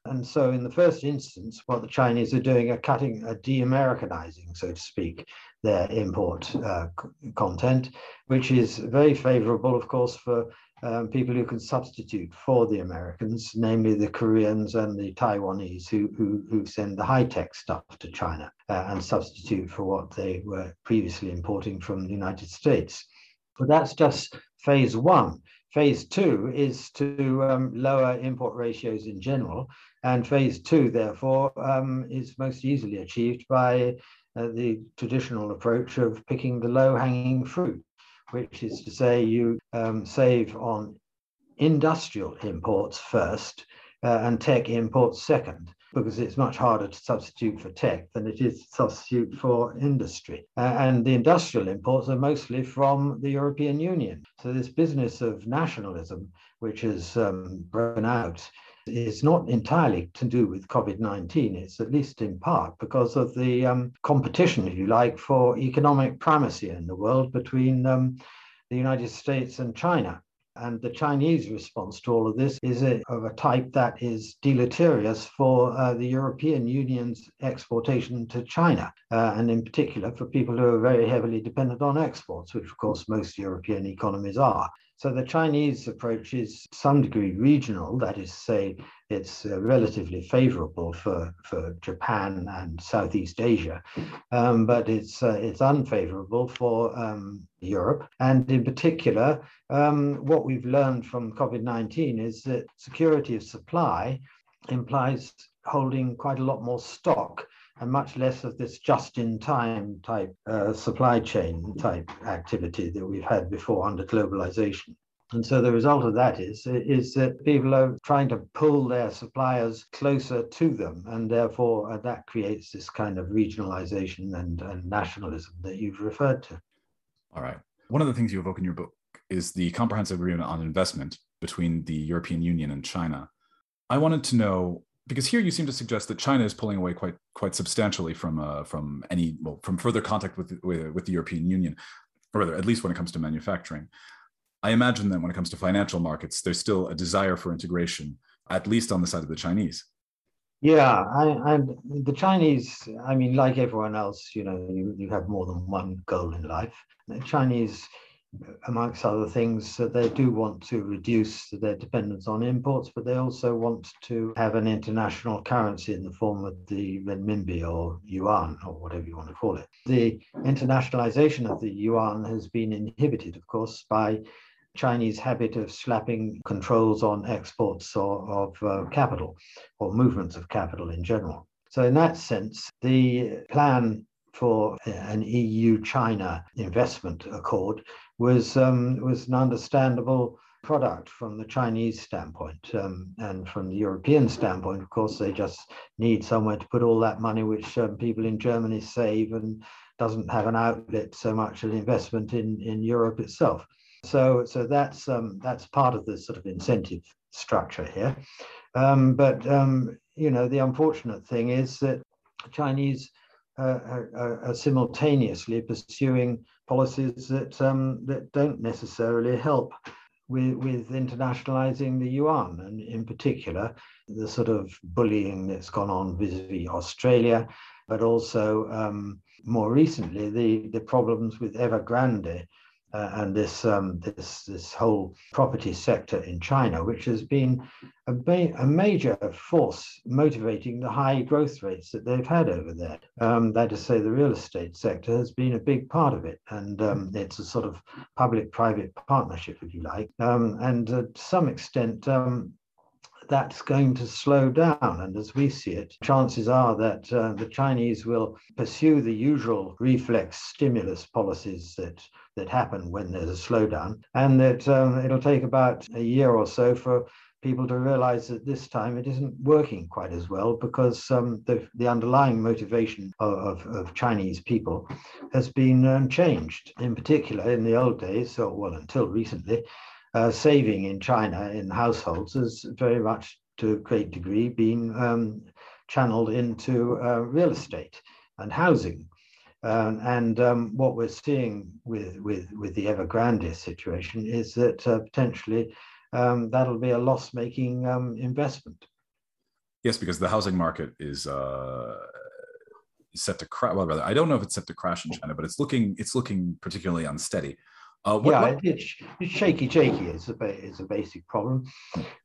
And 0.05 0.25
so, 0.25 0.51
in 0.51 0.63
the 0.63 0.71
first 0.71 1.05
instance, 1.05 1.61
what 1.65 1.81
the 1.81 1.87
Chinese 1.87 2.33
are 2.33 2.41
doing 2.41 2.71
are 2.71 2.77
cutting, 2.77 3.23
are 3.25 3.35
de 3.35 3.61
Americanizing, 3.61 4.53
so 4.53 4.73
to 4.73 4.79
speak, 4.79 5.25
their 5.63 5.89
import 5.91 6.53
uh, 6.57 6.87
content, 7.35 7.89
which 8.27 8.51
is 8.51 8.77
very 8.77 9.13
favorable, 9.13 9.75
of 9.75 9.87
course, 9.87 10.17
for 10.17 10.51
um, 10.83 11.07
people 11.07 11.33
who 11.33 11.45
can 11.45 11.59
substitute 11.59 12.33
for 12.33 12.67
the 12.67 12.79
Americans, 12.79 13.53
namely 13.55 13.95
the 13.95 14.09
Koreans 14.09 14.75
and 14.75 14.99
the 14.99 15.13
Taiwanese 15.13 15.89
who, 15.89 16.09
who, 16.17 16.43
who 16.49 16.65
send 16.65 16.97
the 16.97 17.05
high 17.05 17.23
tech 17.23 17.55
stuff 17.55 17.83
to 17.99 18.11
China 18.11 18.51
uh, 18.69 18.85
and 18.89 19.03
substitute 19.03 19.69
for 19.69 19.83
what 19.83 20.15
they 20.15 20.41
were 20.45 20.73
previously 20.83 21.31
importing 21.31 21.79
from 21.79 22.01
the 22.01 22.11
United 22.11 22.49
States. 22.49 23.05
But 23.57 23.69
that's 23.69 23.93
just 23.93 24.35
phase 24.59 24.97
one. 24.97 25.41
Phase 25.73 26.07
two 26.07 26.51
is 26.53 26.91
to 26.91 27.43
um, 27.43 27.71
lower 27.73 28.19
import 28.19 28.55
ratios 28.55 29.07
in 29.07 29.21
general. 29.21 29.69
And 30.03 30.27
phase 30.27 30.61
two, 30.61 30.91
therefore, 30.91 31.51
um, 31.59 32.05
is 32.11 32.37
most 32.37 32.65
easily 32.65 32.97
achieved 32.97 33.45
by 33.47 33.95
uh, 34.35 34.49
the 34.53 34.81
traditional 34.97 35.51
approach 35.51 35.97
of 35.97 36.25
picking 36.27 36.59
the 36.59 36.67
low 36.67 36.95
hanging 36.95 37.45
fruit 37.45 37.83
which 38.33 38.63
is 38.63 38.81
to 38.81 38.91
say 38.91 39.23
you 39.23 39.59
um, 39.73 40.05
save 40.05 40.55
on 40.55 40.95
industrial 41.57 42.35
imports 42.43 42.97
first 42.97 43.65
uh, 44.03 44.21
and 44.23 44.41
tech 44.41 44.69
imports 44.69 45.21
second, 45.21 45.69
because 45.93 46.17
it's 46.17 46.35
much 46.35 46.57
harder 46.57 46.87
to 46.87 46.97
substitute 46.97 47.61
for 47.61 47.69
tech 47.69 48.11
than 48.13 48.25
it 48.25 48.41
is 48.41 48.59
to 48.59 48.67
substitute 48.71 49.33
for 49.35 49.77
industry. 49.77 50.47
Uh, 50.57 50.75
and 50.79 51.05
the 51.05 51.13
industrial 51.13 51.67
imports 51.67 52.09
are 52.09 52.17
mostly 52.17 52.63
from 52.63 53.19
the 53.21 53.29
European 53.29 53.79
Union. 53.79 54.23
So 54.41 54.51
this 54.51 54.67
business 54.67 55.21
of 55.21 55.45
nationalism, 55.45 56.29
which 56.59 56.81
has 56.81 57.15
um, 57.15 57.63
broken 57.69 58.03
out, 58.03 58.49
is 58.87 59.23
not 59.23 59.49
entirely 59.49 60.09
to 60.13 60.25
do 60.25 60.47
with 60.47 60.67
COVID 60.67 60.99
19. 60.99 61.55
It's 61.55 61.79
at 61.79 61.91
least 61.91 62.21
in 62.21 62.39
part 62.39 62.77
because 62.79 63.15
of 63.15 63.33
the 63.33 63.65
um, 63.65 63.93
competition, 64.01 64.67
if 64.67 64.77
you 64.77 64.87
like, 64.87 65.17
for 65.17 65.57
economic 65.57 66.19
primacy 66.19 66.69
in 66.69 66.87
the 66.87 66.95
world 66.95 67.31
between 67.31 67.85
um, 67.85 68.17
the 68.69 68.77
United 68.77 69.09
States 69.09 69.59
and 69.59 69.75
China. 69.75 70.21
And 70.55 70.79
the 70.81 70.91
Chinese 70.91 71.49
response 71.49 71.99
to 72.01 72.13
all 72.13 72.27
of 72.27 72.37
this 72.37 72.59
is 72.61 72.83
a, 72.83 73.01
of 73.07 73.23
a 73.23 73.33
type 73.33 73.73
that 73.73 74.03
is 74.03 74.35
deleterious 74.43 75.25
for 75.25 75.75
uh, 75.75 75.95
the 75.95 76.05
European 76.05 76.67
Union's 76.67 77.27
exportation 77.41 78.27
to 78.27 78.43
China, 78.43 78.93
uh, 79.11 79.33
and 79.35 79.49
in 79.49 79.63
particular 79.63 80.11
for 80.11 80.27
people 80.27 80.55
who 80.55 80.65
are 80.65 80.79
very 80.79 81.09
heavily 81.09 81.41
dependent 81.41 81.81
on 81.81 81.97
exports, 81.97 82.53
which 82.53 82.65
of 82.65 82.77
course 82.77 83.09
most 83.09 83.39
European 83.39 83.87
economies 83.87 84.37
are. 84.37 84.69
So 84.97 85.11
the 85.11 85.23
Chinese 85.23 85.87
approach 85.87 86.33
is 86.33 86.65
some 86.71 87.01
degree 87.01 87.31
regional, 87.33 87.97
that 87.97 88.17
is 88.17 88.33
say, 88.33 88.77
it's 89.09 89.45
uh, 89.45 89.59
relatively 89.59 90.21
favorable 90.21 90.93
for, 90.93 91.33
for 91.43 91.75
Japan 91.81 92.47
and 92.49 92.81
Southeast 92.81 93.41
Asia, 93.41 93.83
um, 94.31 94.65
but 94.65 94.89
it's, 94.89 95.21
uh, 95.21 95.37
it's 95.41 95.61
unfavorable 95.61 96.47
for 96.47 96.97
um, 96.97 97.45
Europe. 97.59 98.07
And 98.19 98.49
in 98.49 98.63
particular, 98.63 99.45
um, 99.69 100.25
what 100.25 100.45
we've 100.45 100.65
learned 100.65 101.05
from 101.05 101.33
COVID 101.33 101.63
19 101.63 102.19
is 102.19 102.43
that 102.43 102.65
security 102.77 103.35
of 103.35 103.43
supply 103.43 104.19
implies 104.69 105.33
holding 105.65 106.15
quite 106.15 106.39
a 106.39 106.43
lot 106.43 106.63
more 106.63 106.79
stock 106.79 107.45
and 107.79 107.91
much 107.91 108.17
less 108.17 108.43
of 108.43 108.57
this 108.57 108.79
just-in-time 108.79 109.99
type 110.03 110.35
uh, 110.45 110.73
supply 110.73 111.19
chain 111.19 111.75
type 111.77 112.09
activity 112.25 112.89
that 112.89 113.05
we've 113.05 113.23
had 113.23 113.49
before 113.49 113.87
under 113.87 114.05
globalization. 114.05 114.95
And 115.31 115.43
so 115.43 115.61
the 115.61 115.71
result 115.71 116.05
of 116.05 116.13
that 116.13 116.39
is, 116.39 116.67
is 116.67 117.15
that 117.15 117.43
people 117.43 117.73
are 117.73 117.97
trying 118.05 118.29
to 118.29 118.37
pull 118.53 118.87
their 118.87 119.09
suppliers 119.09 119.85
closer 119.91 120.43
to 120.43 120.69
them. 120.69 121.03
And 121.07 121.29
therefore, 121.29 121.91
uh, 121.91 121.97
that 121.97 122.27
creates 122.27 122.69
this 122.69 122.87
kind 122.89 123.17
of 123.17 123.27
regionalization 123.27 124.37
and, 124.39 124.61
and 124.61 124.85
nationalism 124.85 125.55
that 125.61 125.77
you've 125.77 126.01
referred 126.01 126.43
to. 126.43 126.61
All 127.35 127.41
right. 127.41 127.57
One 127.89 128.01
of 128.01 128.07
the 128.07 128.13
things 128.13 128.31
you 128.31 128.39
evoke 128.39 128.59
in 128.59 128.63
your 128.63 128.75
book 128.75 128.91
is 129.31 129.51
the 129.51 129.71
comprehensive 129.71 130.19
agreement 130.19 130.47
on 130.47 130.61
investment 130.61 131.17
between 131.41 131.83
the 131.85 131.95
European 131.95 132.43
Union 132.43 132.69
and 132.69 132.85
China. 132.85 133.27
I 133.89 133.97
wanted 133.97 134.23
to 134.25 134.35
know 134.35 134.83
because 135.07 135.27
here 135.27 135.39
you 135.39 135.51
seem 135.51 135.65
to 135.65 135.73
suggest 135.73 136.07
that 136.07 136.17
China 136.17 136.43
is 136.43 136.53
pulling 136.53 136.77
away 136.77 136.93
quite 136.93 137.15
quite 137.33 137.55
substantially 137.55 138.13
from 138.13 138.39
uh, 138.39 138.63
from 138.63 139.03
any 139.09 139.37
well, 139.41 139.59
from 139.63 139.77
further 139.77 140.01
contact 140.01 140.37
with, 140.37 140.59
with, 140.63 140.91
with 140.91 141.05
the 141.05 141.11
European 141.11 141.49
Union, 141.49 141.75
or 142.33 142.41
rather, 142.41 142.55
at 142.55 142.65
least 142.65 142.83
when 142.83 142.91
it 142.91 142.95
comes 142.95 143.11
to 143.11 143.19
manufacturing. 143.19 143.87
I 144.61 144.71
imagine 144.71 145.09
that 145.09 145.21
when 145.21 145.29
it 145.29 145.33
comes 145.33 145.49
to 145.49 145.57
financial 145.57 145.99
markets, 145.99 146.41
there's 146.41 146.59
still 146.59 146.87
a 146.87 146.95
desire 146.95 147.35
for 147.35 147.51
integration, 147.51 148.17
at 148.49 148.65
least 148.65 148.93
on 148.93 149.01
the 149.01 149.07
side 149.07 149.23
of 149.23 149.27
the 149.27 149.35
Chinese. 149.35 149.85
Yeah, 150.61 151.03
and 151.45 151.75
the 152.05 152.13
Chinese, 152.13 152.87
I 153.05 153.15
mean, 153.15 153.35
like 153.35 153.57
everyone 153.57 153.97
else, 153.97 154.31
you 154.33 154.45
know, 154.45 154.65
you, 154.71 154.95
you 154.97 155.09
have 155.09 155.27
more 155.27 155.45
than 155.45 155.67
one 155.67 156.01
goal 156.05 156.33
in 156.33 156.43
life. 156.43 156.73
The 157.09 157.19
Chinese 157.19 157.85
amongst 158.67 159.05
other 159.05 159.27
things, 159.27 159.77
they 159.77 160.09
do 160.09 160.31
want 160.31 160.61
to 160.67 160.83
reduce 160.83 161.49
their 161.49 161.75
dependence 161.75 162.27
on 162.27 162.43
imports, 162.43 162.91
but 162.93 163.05
they 163.05 163.15
also 163.15 163.55
want 163.55 163.91
to 164.01 164.33
have 164.37 164.55
an 164.55 164.67
international 164.67 165.41
currency 165.41 165.93
in 165.93 166.03
the 166.03 166.11
form 166.11 166.45
of 166.45 166.55
the 166.67 166.99
renminbi 167.03 167.67
or 167.67 167.99
yuan 168.05 168.57
or 168.65 168.73
whatever 168.73 169.05
you 169.05 169.15
want 169.15 169.29
to 169.29 169.35
call 169.35 169.57
it. 169.57 169.67
The 169.85 170.19
internationalization 170.37 171.49
of 171.49 171.59
the 171.59 171.71
yuan 171.71 172.23
has 172.25 172.47
been 172.47 172.73
inhibited, 172.73 173.35
of 173.35 173.45
course, 173.47 173.85
by 173.89 174.21
Chinese 174.75 175.19
habit 175.19 175.55
of 175.55 175.71
slapping 175.71 176.41
controls 176.45 177.03
on 177.03 177.27
exports 177.27 177.95
or, 177.95 178.27
of 178.31 178.63
uh, 178.63 178.89
capital 178.89 179.37
or 179.79 179.93
movements 179.93 180.35
of 180.35 180.49
capital 180.49 180.89
in 180.89 181.03
general. 181.03 181.47
So, 181.69 181.83
in 181.83 181.93
that 181.95 182.17
sense, 182.17 182.69
the 182.81 183.41
plan 183.51 184.05
for 184.33 184.77
an 184.85 185.21
EU 185.21 185.81
China 185.81 186.43
investment 186.55 187.25
accord 187.31 187.83
was 188.17 188.57
um, 188.57 188.99
was 189.01 189.27
an 189.27 189.33
understandable 189.33 190.39
product 190.63 191.09
from 191.09 191.37
the 191.37 191.45
Chinese 191.45 192.01
standpoint. 192.01 192.71
Um, 192.73 193.13
and 193.17 193.47
from 193.47 193.69
the 193.69 193.75
European 193.75 194.29
standpoint, 194.29 194.81
of 194.81 194.89
course, 194.89 195.17
they 195.17 195.31
just 195.31 195.59
need 195.97 196.23
somewhere 196.23 196.57
to 196.57 196.67
put 196.69 196.83
all 196.83 196.99
that 197.01 197.19
money, 197.19 197.43
which 197.43 197.77
um, 197.77 197.97
people 197.97 198.25
in 198.25 198.39
Germany 198.39 198.79
save 198.79 199.33
and 199.33 199.61
doesn't 199.99 200.31
have 200.31 200.47
an 200.47 200.55
outlet 200.55 201.13
so 201.13 201.33
much 201.33 201.63
as 201.63 201.71
investment 201.71 202.33
in, 202.33 202.59
in 202.61 202.81
Europe 202.81 203.19
itself. 203.19 203.65
So, 204.05 204.43
so 204.45 204.65
that's, 204.65 205.07
um, 205.07 205.39
that's 205.43 205.67
part 205.67 205.95
of 205.95 206.05
the 206.05 206.17
sort 206.17 206.37
of 206.37 206.45
incentive 206.45 207.03
structure 207.31 207.85
here. 207.93 208.15
Um, 208.75 209.15
but, 209.15 209.45
um, 209.47 209.97
you 210.15 210.31
know, 210.31 210.47
the 210.47 210.59
unfortunate 210.59 211.27
thing 211.27 211.49
is 211.49 211.79
that 211.79 212.01
Chinese 212.51 213.11
are, 213.57 214.09
are, 214.15 214.45
are 214.45 214.53
simultaneously 214.55 215.61
pursuing 215.61 216.43
policies 216.67 217.27
that 217.27 217.61
um, 217.61 218.05
that 218.05 218.31
don't 218.31 218.61
necessarily 218.61 219.37
help 219.37 219.73
with, 220.27 220.55
with 220.55 220.89
internationalizing 220.89 221.99
the 221.99 222.09
yuan, 222.09 222.59
and 222.61 222.79
in 222.79 223.05
particular, 223.05 223.75
the 224.07 224.27
sort 224.27 224.49
of 224.49 224.71
bullying 224.83 225.47
that's 225.47 225.69
gone 225.69 225.89
on 225.89 226.17
vis-a-vis 226.17 226.67
Australia, 226.67 227.47
but 227.87 228.01
also 228.01 228.69
um, 228.71 229.19
more 229.45 229.71
recently 229.71 230.29
the, 230.29 230.69
the 230.69 230.79
problems 230.79 231.39
with 231.39 231.55
Evergrande 231.55 232.47
uh, 232.93 233.09
and 233.15 233.35
this 233.35 233.65
um, 233.65 233.99
this 233.99 234.43
this 234.43 234.73
whole 234.73 235.15
property 235.31 235.73
sector 235.73 236.21
in 236.23 236.39
China, 236.39 236.83
which 236.83 237.05
has 237.05 237.23
been 237.23 237.67
a, 238.07 238.13
ba- 238.13 238.53
a, 238.59 238.67
major 238.67 239.17
force 239.33 240.01
motivating 240.05 240.79
the 240.79 240.89
high 240.89 241.21
growth 241.21 241.63
rates 241.63 241.89
that 241.91 242.05
they've 242.05 242.27
had 242.27 242.49
over 242.49 242.73
there. 242.73 242.99
Um, 243.19 243.51
that 243.53 243.71
is 243.71 243.79
to 243.79 243.85
say, 243.85 243.99
the 243.99 244.11
real 244.11 244.33
estate 244.33 244.77
sector 244.77 245.17
has 245.17 245.31
been 245.31 245.53
a 245.53 245.59
big 245.59 245.89
part 245.89 246.13
of 246.13 246.25
it, 246.25 246.39
and 246.49 246.81
um, 246.81 247.11
it's 247.15 247.39
a 247.39 247.45
sort 247.45 247.65
of 247.65 247.81
public-private 248.15 248.93
partnership, 249.07 249.57
if 249.61 249.73
you 249.73 249.81
like, 249.81 250.11
um, 250.19 250.57
and 250.61 250.89
uh, 250.89 251.03
to 251.13 251.21
some 251.21 251.47
extent. 251.47 252.07
Um, 252.07 252.53
that's 253.29 253.61
going 253.61 253.93
to 253.95 254.05
slow 254.05 254.49
down. 254.49 254.77
And 254.81 255.15
as 255.17 255.33
we 255.33 255.49
see 255.49 255.71
it, 255.71 255.95
chances 256.03 256.47
are 256.49 256.75
that 256.75 257.11
uh, 257.13 257.33
the 257.33 257.45
Chinese 257.45 258.05
will 258.05 258.37
pursue 258.57 259.01
the 259.01 259.13
usual 259.13 259.75
reflex 259.79 260.37
stimulus 260.37 261.05
policies 261.05 261.73
that 261.77 262.03
that 262.35 262.49
happen 262.49 262.91
when 262.91 263.11
there's 263.11 263.29
a 263.29 263.33
slowdown, 263.33 264.01
and 264.15 264.39
that 264.39 264.67
um, 264.67 265.03
it'll 265.05 265.21
take 265.21 265.43
about 265.43 265.87
a 265.95 266.01
year 266.01 266.31
or 266.31 266.47
so 266.47 266.75
for 266.75 267.07
people 267.43 267.67
to 267.67 267.77
realize 267.77 268.27
that 268.29 268.45
this 268.45 268.67
time 268.69 268.97
it 268.97 269.05
isn't 269.05 269.35
working 269.41 269.87
quite 269.89 270.13
as 270.13 270.29
well 270.29 270.55
because 270.55 271.11
um, 271.11 271.43
the, 271.45 271.67
the 271.75 271.87
underlying 271.87 272.41
motivation 272.41 273.11
of, 273.19 273.33
of, 273.33 273.75
of 273.75 273.93
Chinese 273.93 274.39
people 274.41 274.87
has 275.33 275.51
been 275.51 275.85
um, 275.85 276.07
changed. 276.07 276.71
In 276.79 276.95
particular, 276.95 277.51
in 277.51 277.63
the 277.63 277.75
old 277.75 277.99
days, 277.99 278.39
or 278.39 278.55
well, 278.55 278.73
until 278.73 279.07
recently, 279.07 279.63
uh, 280.13 280.31
saving 280.31 280.85
in 280.85 280.99
China 280.99 281.49
in 281.49 281.69
households 281.69 282.33
has 282.33 282.65
very 282.77 282.99
much 282.99 283.37
to 283.57 283.73
a 283.73 283.77
great 283.77 284.11
degree 284.11 284.49
been 284.49 284.95
um, 284.95 285.41
channeled 285.87 286.29
into 286.29 286.99
uh, 287.03 287.19
real 287.19 287.51
estate 287.51 288.01
and 288.37 288.51
housing. 288.51 289.07
Um, 289.63 290.01
and 290.03 290.39
um, 290.39 290.75
what 290.75 290.95
we're 290.95 291.07
seeing 291.07 291.71
with, 291.85 292.17
with, 292.19 292.47
with 292.51 292.75
the 292.75 292.87
Evergrande 292.87 293.55
situation 293.55 294.25
is 294.25 294.53
that 294.55 294.85
uh, 294.85 294.99
potentially 294.99 295.73
um, 296.11 296.49
that'll 296.49 296.79
be 296.79 296.91
a 296.91 296.97
loss 296.97 297.33
making 297.33 297.87
um, 297.87 298.17
investment. 298.19 298.85
Yes, 299.83 299.97
because 299.97 300.19
the 300.19 300.29
housing 300.29 300.55
market 300.55 300.91
is 300.99 301.27
uh, 301.27 301.95
set 303.15 303.39
to 303.39 303.47
crash. 303.47 303.75
Well, 303.75 303.87
rather, 303.87 304.03
I 304.03 304.13
don't 304.13 304.29
know 304.29 304.35
if 304.35 304.43
it's 304.43 304.55
set 304.55 304.67
to 304.67 304.73
crash 304.73 305.05
in 305.05 305.11
China, 305.11 305.33
but 305.33 305.45
it's 305.45 305.59
looking 305.59 305.95
it's 305.97 306.15
looking 306.15 306.57
particularly 306.61 307.05
unsteady. 307.05 307.57
Uh, 308.05 308.19
what, 308.19 308.31
yeah, 308.31 308.41
what? 308.41 308.59
It's, 308.63 308.95
it's 309.21 309.31
shaky, 309.31 309.69
shaky 309.69 310.07
is 310.07 310.27
a, 310.27 310.33
is 310.43 310.81
a 310.81 310.83
basic 310.83 311.25
problem. 311.27 311.63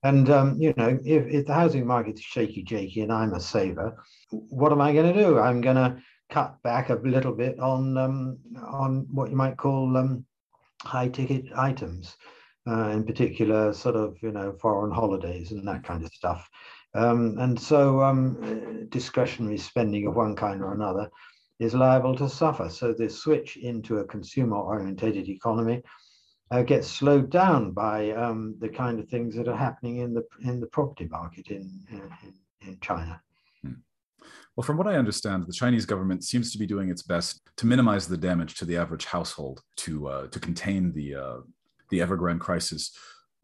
And, 0.03 0.29
um, 0.29 0.57
you 0.61 0.75
know, 0.77 0.99
if, 1.05 1.27
if 1.27 1.47
the 1.47 1.55
housing 1.55 1.87
market 1.87 2.17
is 2.17 2.25
shaky, 2.25 2.65
shaky 2.69 3.03
and 3.03 3.13
I'm 3.13 3.33
a 3.33 3.41
saver, 3.41 4.03
what 4.31 4.73
am 4.73 4.81
I 4.81 4.93
going 4.93 5.15
to 5.15 5.23
do? 5.23 5.39
I'm 5.39 5.61
going 5.61 5.77
to 5.77 5.97
cut 6.31 6.63
back 6.63 6.91
a 6.91 6.95
little 6.95 7.33
bit 7.33 7.59
on 7.59 7.97
um, 7.97 8.39
on 8.67 9.07
what 9.11 9.31
you 9.31 9.37
might 9.37 9.57
call 9.57 9.97
um, 9.97 10.25
high 10.83 11.09
ticket 11.09 11.47
items, 11.57 12.17
uh, 12.69 12.89
in 12.89 13.05
particular, 13.05 13.73
sort 13.73 13.97
of 13.97 14.17
you 14.23 14.33
know 14.33 14.53
foreign 14.61 14.93
holidays 14.93 15.53
and 15.53 15.67
that 15.67 15.85
kind 15.85 16.05
of 16.05 16.13
stuff. 16.13 16.49
Um, 16.95 17.37
and 17.39 17.59
so 17.59 18.03
um, 18.03 18.87
discretionary 18.89 19.59
spending 19.59 20.07
of 20.07 20.17
one 20.17 20.35
kind 20.35 20.63
or 20.63 20.73
another 20.73 21.11
is 21.61 21.75
liable 21.75 22.17
to 22.17 22.29
suffer. 22.29 22.69
So 22.69 22.93
the 22.93 23.09
switch 23.11 23.57
into 23.57 23.99
a 23.99 24.05
consumer-orientated 24.05 25.29
economy 25.29 25.83
uh, 26.51 26.63
gets 26.63 26.89
slowed 26.89 27.31
down 27.31 27.73
by 27.73 28.13
um, 28.13 28.57
the 28.59 28.69
kind 28.69 29.01
of 29.01 29.09
things 29.09 29.35
that 29.37 29.49
are 29.49 29.57
happening 29.57 29.99
in 29.99 30.15
the 30.15 30.25
in 30.45 30.61
the 30.61 30.67
property 30.67 31.07
market 31.09 31.49
in 31.49 31.85
in, 31.91 32.35
in 32.63 32.79
China. 32.81 33.21
Well, 34.59 34.65
from 34.65 34.77
what 34.77 34.89
I 34.89 34.97
understand, 34.97 35.47
the 35.47 35.53
Chinese 35.53 35.87
government 35.87 36.25
seems 36.25 36.51
to 36.51 36.59
be 36.59 36.67
doing 36.67 36.91
its 36.91 37.03
best 37.03 37.41
to 37.59 37.65
minimize 37.65 38.09
the 38.09 38.17
damage 38.17 38.57
to 38.57 38.65
the 38.65 38.77
average 38.77 39.05
household, 39.05 39.63
to 39.77 40.09
uh, 40.09 40.27
to 40.27 40.41
contain 40.41 40.91
the 40.91 41.15
uh, 41.15 41.37
the 41.91 42.01
Evergrande 42.01 42.41
crisis 42.41 42.91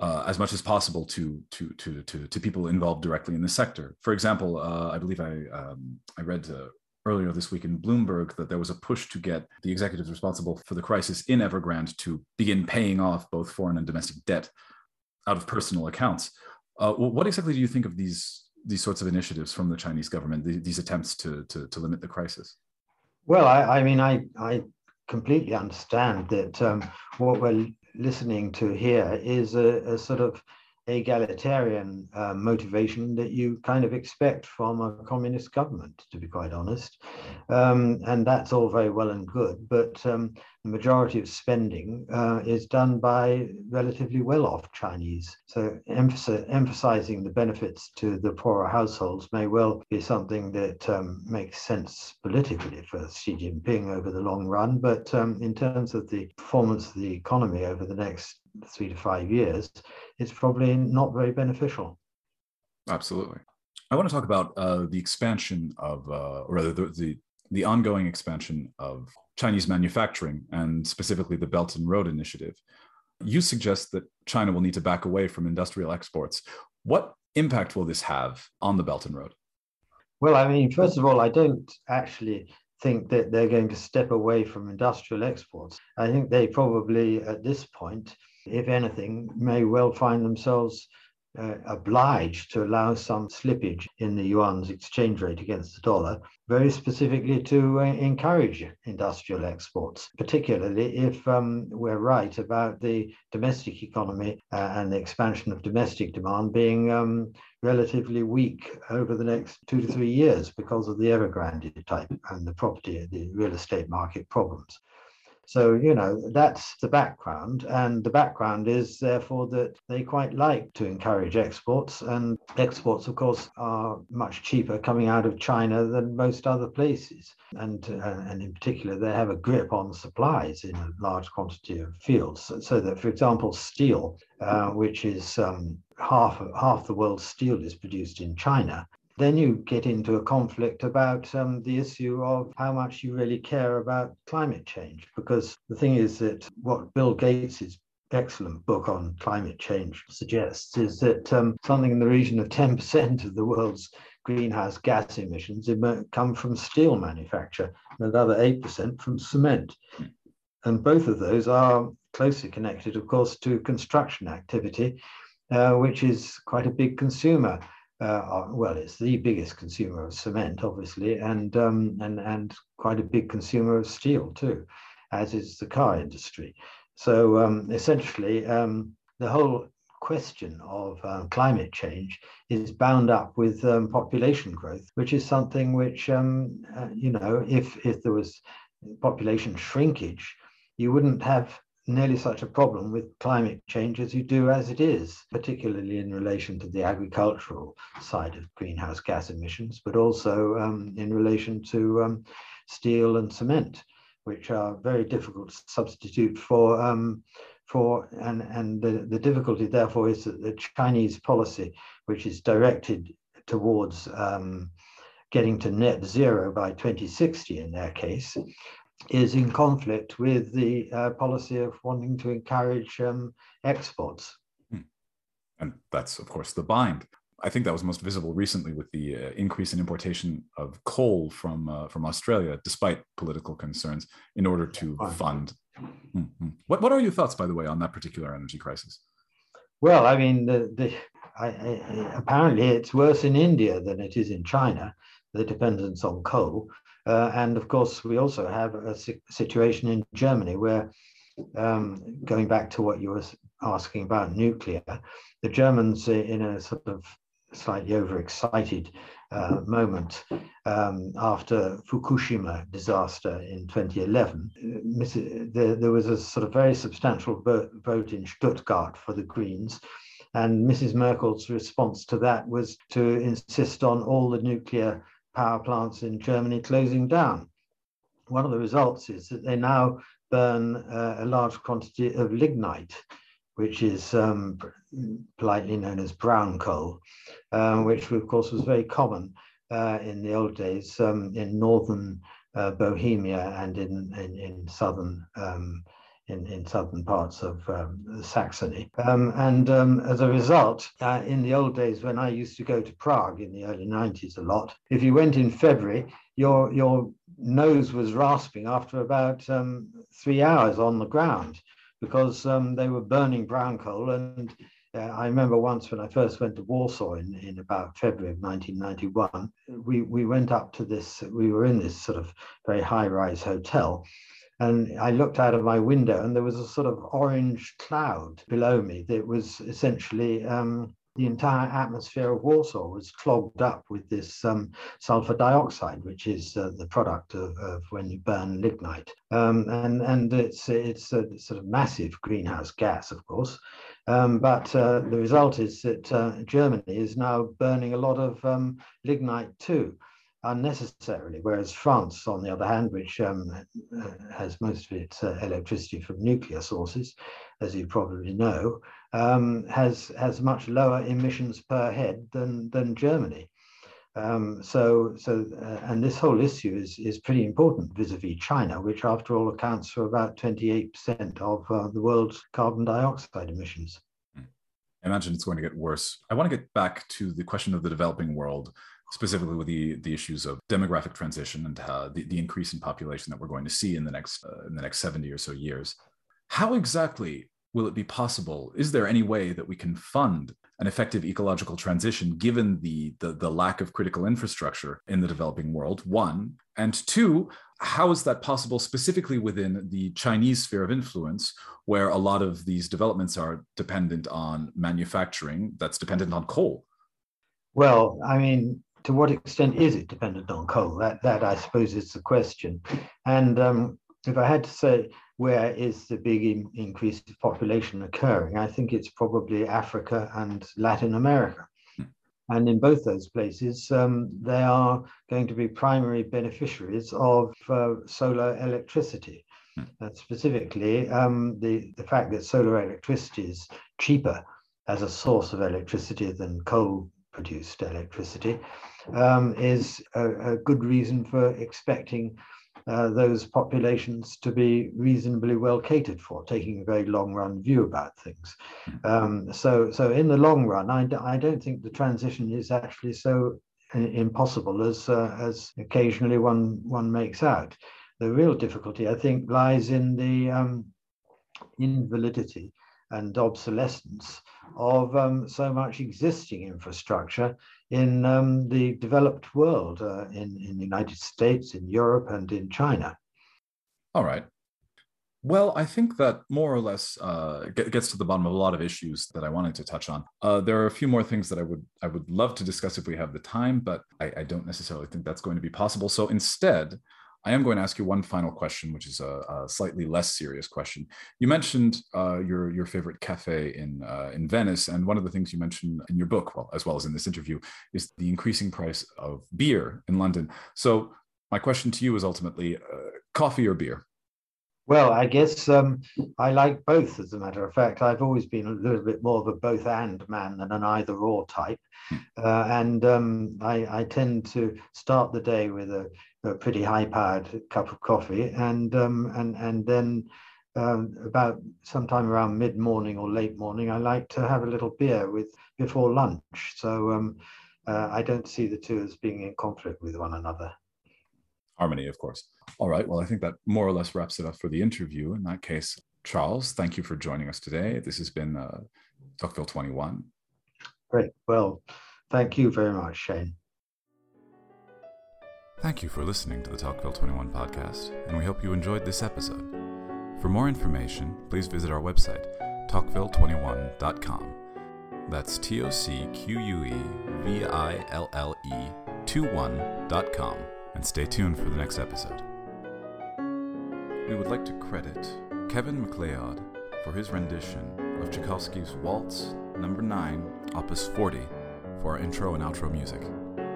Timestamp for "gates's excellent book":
147.14-148.88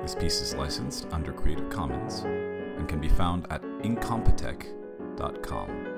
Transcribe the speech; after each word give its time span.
This 0.08 0.14
piece 0.14 0.40
is 0.40 0.54
licensed 0.54 1.06
under 1.10 1.34
Creative 1.34 1.68
Commons 1.68 2.20
and 2.20 2.88
can 2.88 2.98
be 2.98 3.10
found 3.10 3.46
at 3.50 3.60
incompetech.com. 3.60 5.97